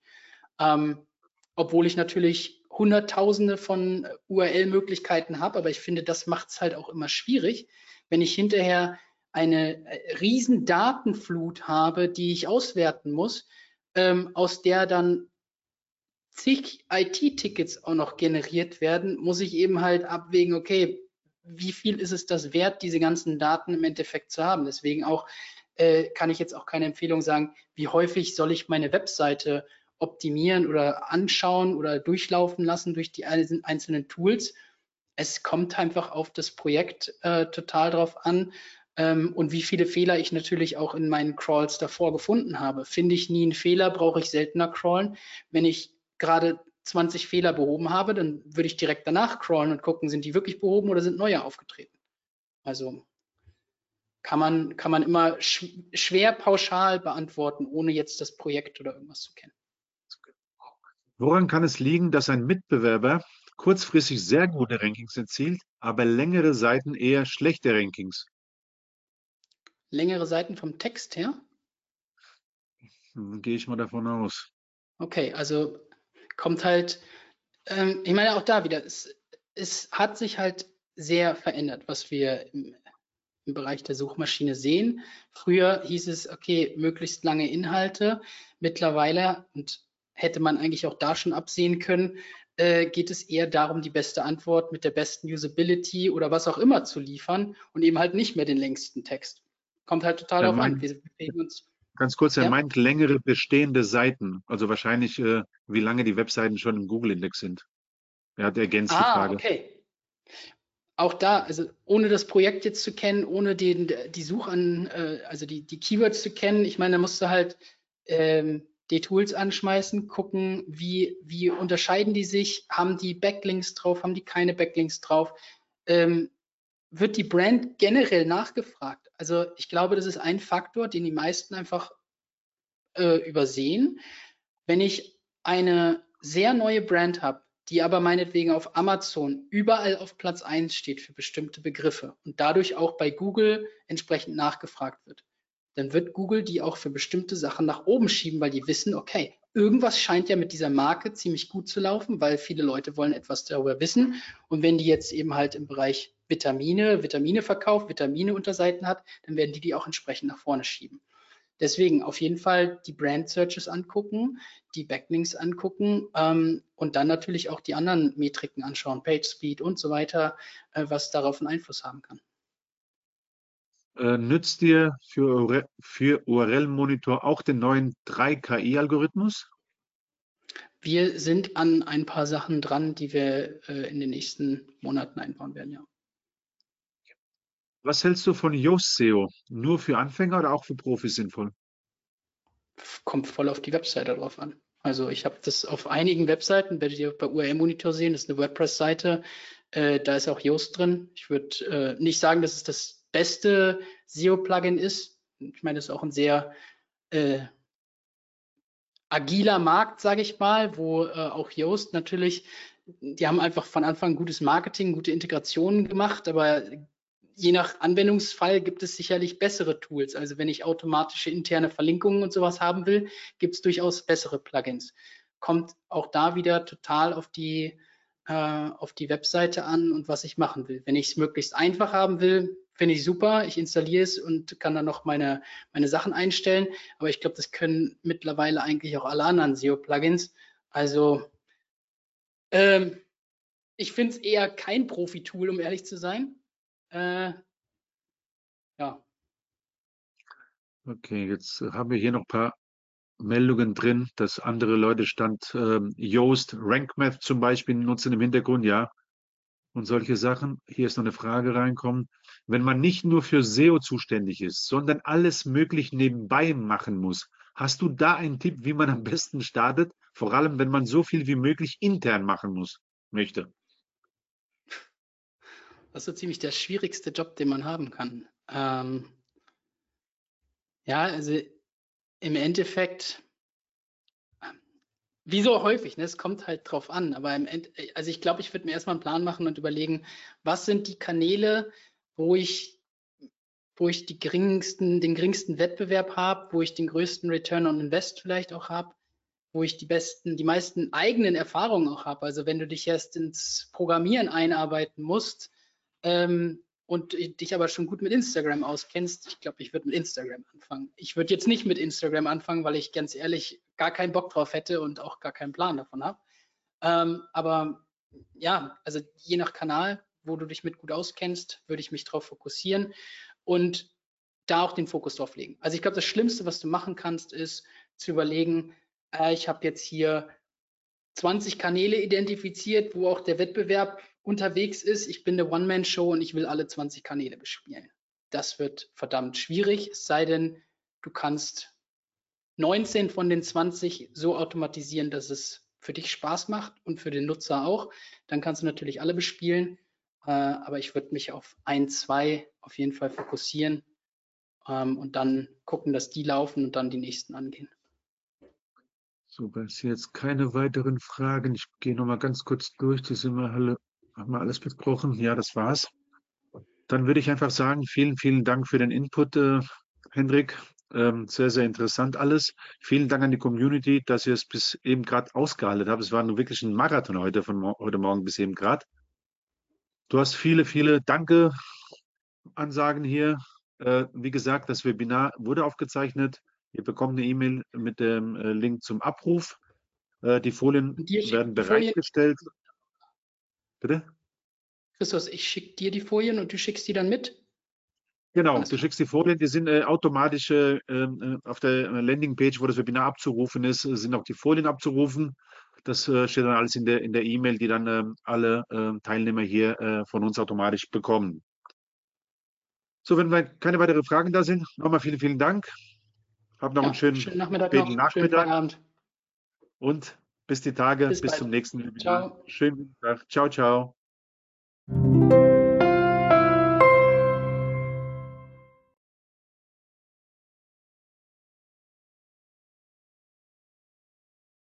[0.59, 1.07] Ähm,
[1.55, 6.91] obwohl ich natürlich Hunderttausende von URL-Möglichkeiten habe, aber ich finde, das macht es halt auch
[6.91, 7.67] immer schwierig,
[8.11, 8.99] wenn ich hinterher
[9.33, 13.49] eine äh, riesen Datenflut habe, die ich auswerten muss,
[13.95, 15.30] ähm, aus der dann
[16.43, 21.01] zig IT-Tickets auch noch generiert werden, muss ich eben halt abwägen, okay,
[21.43, 24.65] wie viel ist es das wert, diese ganzen Daten im Endeffekt zu haben?
[24.65, 25.27] Deswegen auch
[25.77, 29.67] äh, kann ich jetzt auch keine Empfehlung sagen, wie häufig soll ich meine Webseite
[29.99, 34.55] optimieren oder anschauen oder durchlaufen lassen durch die einzelnen Tools.
[35.17, 38.53] Es kommt einfach auf das Projekt äh, total drauf an
[38.97, 42.87] ähm, und wie viele Fehler ich natürlich auch in meinen Crawls davor gefunden habe.
[42.87, 45.17] Finde ich nie einen Fehler, brauche ich seltener crawlen.
[45.51, 50.09] Wenn ich gerade 20 Fehler behoben habe, dann würde ich direkt danach crawlen und gucken,
[50.09, 51.99] sind die wirklich behoben oder sind neue aufgetreten.
[52.63, 53.05] Also
[54.23, 59.23] kann man, kann man immer sch schwer pauschal beantworten, ohne jetzt das Projekt oder irgendwas
[59.23, 59.53] zu kennen.
[61.19, 63.25] Woran kann es liegen, dass ein Mitbewerber
[63.57, 68.27] kurzfristig sehr gute Rankings erzielt, aber längere Seiten eher schlechte Rankings?
[69.91, 71.35] längere Seiten vom Text her?
[73.15, 74.51] Gehe ich mal davon aus.
[74.99, 75.79] Okay, also
[76.41, 77.01] kommt halt,
[77.67, 79.15] ähm, ich meine auch da wieder, es,
[79.55, 80.67] es hat sich halt
[80.97, 82.75] sehr verändert, was wir im,
[83.45, 85.03] im Bereich der Suchmaschine sehen.
[85.33, 88.23] Früher hieß es, okay, möglichst lange Inhalte.
[88.59, 89.85] Mittlerweile, und
[90.15, 92.19] hätte man eigentlich auch da schon absehen können,
[92.57, 96.59] äh, geht es eher darum, die beste Antwort mit der besten Usability oder was auch
[96.59, 99.43] immer zu liefern und eben halt nicht mehr den längsten Text.
[99.85, 100.81] Kommt halt total darauf an.
[100.81, 101.70] Wir bewegen uns.
[102.01, 102.49] Ganz kurz, er ja?
[102.49, 107.67] meint längere bestehende Seiten, also wahrscheinlich, äh, wie lange die Webseiten schon im Google-Index sind.
[108.37, 109.35] Er hat ergänzt ah, die Frage.
[109.35, 109.69] Okay.
[110.97, 115.19] Auch da, also ohne das Projekt jetzt zu kennen, ohne den, die Such an, äh,
[115.29, 117.59] also die, die Keywords zu kennen, ich meine, da musst du halt
[118.07, 124.15] ähm, die Tools anschmeißen, gucken, wie, wie unterscheiden die sich, haben die Backlinks drauf, haben
[124.15, 125.35] die keine Backlinks drauf,
[125.85, 126.31] ähm,
[126.91, 129.11] wird die Brand generell nachgefragt.
[129.17, 131.93] Also ich glaube, das ist ein Faktor, den die meisten einfach
[132.97, 134.01] äh, übersehen.
[134.67, 140.43] Wenn ich eine sehr neue Brand habe, die aber meinetwegen auf Amazon überall auf Platz
[140.43, 145.25] 1 steht für bestimmte Begriffe und dadurch auch bei Google entsprechend nachgefragt wird,
[145.75, 149.39] dann wird Google die auch für bestimmte Sachen nach oben schieben, weil die wissen, okay,
[149.55, 153.45] irgendwas scheint ja mit dieser Marke ziemlich gut zu laufen, weil viele Leute wollen etwas
[153.45, 154.23] darüber wissen.
[154.49, 159.37] Und wenn die jetzt eben halt im Bereich Vitamine, Vitamine verkauft, Vitamine Unterseiten hat, dann
[159.37, 161.01] werden die die auch entsprechend nach vorne schieben.
[161.59, 164.39] Deswegen auf jeden Fall die Brand Searches angucken,
[164.75, 169.79] die Backlinks angucken ähm, und dann natürlich auch die anderen Metriken anschauen, Page Speed und
[169.79, 170.39] so weiter,
[170.73, 172.21] äh, was darauf einen Einfluss haben kann.
[173.97, 179.51] Äh, nützt dir für, für URL Monitor auch den neuen 3KI-Algorithmus?
[180.81, 185.55] Wir sind an ein paar Sachen dran, die wir äh, in den nächsten Monaten einbauen
[185.55, 185.85] werden, ja.
[187.83, 189.31] Was hältst du von Yoast SEO?
[189.49, 191.53] Nur für Anfänger oder auch für Profis sinnvoll?
[193.05, 194.61] Kommt voll auf die Webseite drauf an.
[194.83, 198.31] Also ich habe das auf einigen Webseiten, werdet ihr bei URL Monitor sehen, das ist
[198.31, 199.23] eine WordPress-Seite,
[199.71, 201.11] äh, da ist auch Yoast drin.
[201.15, 205.19] Ich würde nicht sagen, dass es das beste SEO-Plugin ist.
[205.39, 206.53] Ich meine, das ist auch ein sehr
[207.11, 207.41] äh,
[209.09, 212.45] agiler Markt, sage ich mal, wo äh, auch Yoast natürlich,
[213.01, 216.63] die haben einfach von Anfang gutes Marketing, gute Integrationen gemacht, aber
[217.35, 220.15] je nach Anwendungsfall gibt es sicherlich bessere Tools.
[220.15, 223.09] Also wenn ich automatische interne Verlinkungen und sowas haben will,
[223.39, 224.95] gibt es durchaus bessere Plugins.
[225.41, 227.79] Kommt auch da wieder total auf die,
[228.27, 230.83] äh, auf die Webseite an und was ich machen will.
[230.85, 233.45] Wenn ich es möglichst einfach haben will, finde ich super.
[233.45, 235.43] Ich installiere es und kann dann noch meine,
[235.75, 236.67] meine Sachen einstellen.
[236.99, 240.33] Aber ich glaube, das können mittlerweile eigentlich auch alle anderen SEO-Plugins.
[240.71, 241.31] Also
[242.51, 242.99] ähm,
[243.77, 246.37] ich finde es eher kein Profi-Tool, um ehrlich zu sein.
[246.89, 247.35] Äh,
[248.79, 249.05] ja.
[250.87, 252.55] Okay, jetzt haben wir hier noch ein paar
[253.19, 258.91] Meldungen drin, dass andere Leute stand ähm, Yoast, RankMath zum Beispiel nutzen im Hintergrund, ja.
[259.73, 260.61] Und solche Sachen.
[260.67, 262.09] Hier ist noch eine Frage reinkommen.
[262.47, 267.81] Wenn man nicht nur für SEO zuständig ist, sondern alles möglich nebenbei machen muss, hast
[267.83, 269.93] du da einen Tipp, wie man am besten startet?
[270.13, 273.53] Vor allem, wenn man so viel wie möglich intern machen muss, möchte.
[275.93, 278.29] Das ist so ziemlich der schwierigste Job, den man haben kann.
[278.49, 279.09] Ähm,
[280.85, 281.39] ja, also
[282.21, 283.23] im Endeffekt,
[285.31, 288.41] wie so häufig, ne, es kommt halt drauf an, aber im End, also ich glaube,
[288.41, 290.05] ich würde mir erstmal einen Plan machen und überlegen,
[290.43, 291.71] was sind die Kanäle,
[292.17, 292.81] wo ich
[293.81, 298.21] wo ich die geringsten, den geringsten Wettbewerb habe, wo ich den größten Return on Invest
[298.21, 298.93] vielleicht auch habe,
[299.53, 302.27] wo ich die besten, die meisten eigenen Erfahrungen auch habe.
[302.27, 305.51] Also wenn du dich erst ins Programmieren einarbeiten musst,
[306.03, 310.45] ähm, und dich aber schon gut mit Instagram auskennst, ich glaube, ich würde mit Instagram
[310.53, 310.93] anfangen.
[310.97, 314.55] Ich würde jetzt nicht mit Instagram anfangen, weil ich ganz ehrlich gar keinen Bock drauf
[314.55, 316.19] hätte und auch gar keinen Plan davon habe.
[316.83, 317.87] Ähm, aber
[318.35, 322.25] ja, also je nach Kanal, wo du dich mit gut auskennst, würde ich mich darauf
[322.25, 322.93] fokussieren
[323.45, 323.89] und
[324.47, 325.59] da auch den Fokus drauf legen.
[325.61, 327.63] Also ich glaube, das Schlimmste, was du machen kannst, ist
[327.99, 328.75] zu überlegen,
[329.15, 330.29] äh, ich habe jetzt hier
[331.15, 336.35] 20 Kanäle identifiziert, wo auch der Wettbewerb unterwegs ist, ich bin eine One-Man-Show und ich
[336.35, 337.91] will alle 20 Kanäle bespielen.
[338.31, 340.63] Das wird verdammt schwierig, es sei denn,
[341.03, 341.75] du kannst
[342.57, 347.27] 19 von den 20 so automatisieren, dass es für dich Spaß macht und für den
[347.27, 347.93] Nutzer auch.
[348.29, 349.79] Dann kannst du natürlich alle bespielen,
[350.27, 353.83] äh, aber ich würde mich auf ein, zwei auf jeden Fall fokussieren
[354.69, 357.69] ähm, und dann gucken, dass die laufen und dann die nächsten angehen.
[359.27, 361.57] Super, ich sehe jetzt keine weiteren Fragen.
[361.57, 363.03] Ich gehe nochmal ganz kurz durch.
[363.03, 363.77] Die sind wir alle
[364.17, 365.15] haben wir alles besprochen?
[365.15, 365.89] Ja, das war's.
[366.87, 369.61] Dann würde ich einfach sagen, vielen, vielen Dank für den Input, äh,
[370.11, 370.59] Hendrik.
[370.93, 372.53] Ähm, sehr, sehr interessant alles.
[372.81, 376.03] Vielen Dank an die Community, dass ihr es bis eben gerade ausgehalten habt.
[376.03, 378.85] Es war nun wirklich ein Marathon heute, von heute Morgen bis eben gerade.
[380.09, 383.39] Du hast viele, viele Danke-Ansagen hier.
[383.79, 386.41] Äh, wie gesagt, das Webinar wurde aufgezeichnet.
[386.73, 389.57] Ihr bekommt eine E-Mail mit dem äh, Link zum Abruf.
[390.23, 392.41] Äh, die Folien werden bereitgestellt.
[393.81, 394.05] Bitte?
[394.99, 397.41] Christus, ich schicke dir die Folien und du schickst die dann mit?
[398.33, 402.61] Genau, Alles du schickst die Folien, die sind äh, automatisch äh, äh, auf der Landingpage,
[402.61, 405.35] wo das Webinar abzurufen ist, sind auch die Folien abzurufen.
[405.85, 409.01] Das äh, steht dann alles in der in der E-Mail, die dann ähm, alle ähm,
[409.03, 411.43] Teilnehmer hier äh, von uns automatisch bekommen.
[413.03, 415.67] So, wenn keine weiteren Fragen da sind, nochmal vielen, vielen Dank.
[416.59, 417.73] Hab noch ja, einen schönen, schönen Nachmittag.
[417.73, 417.89] Noch.
[417.89, 418.47] Nachmittag.
[418.47, 418.75] Schönen
[419.79, 420.19] Und
[420.51, 422.23] bis die Tage, bis, bis zum nächsten Webinar.
[422.23, 422.43] Ciao.
[422.49, 423.25] Schönen Tag.
[423.31, 424.00] Ciao, ciao.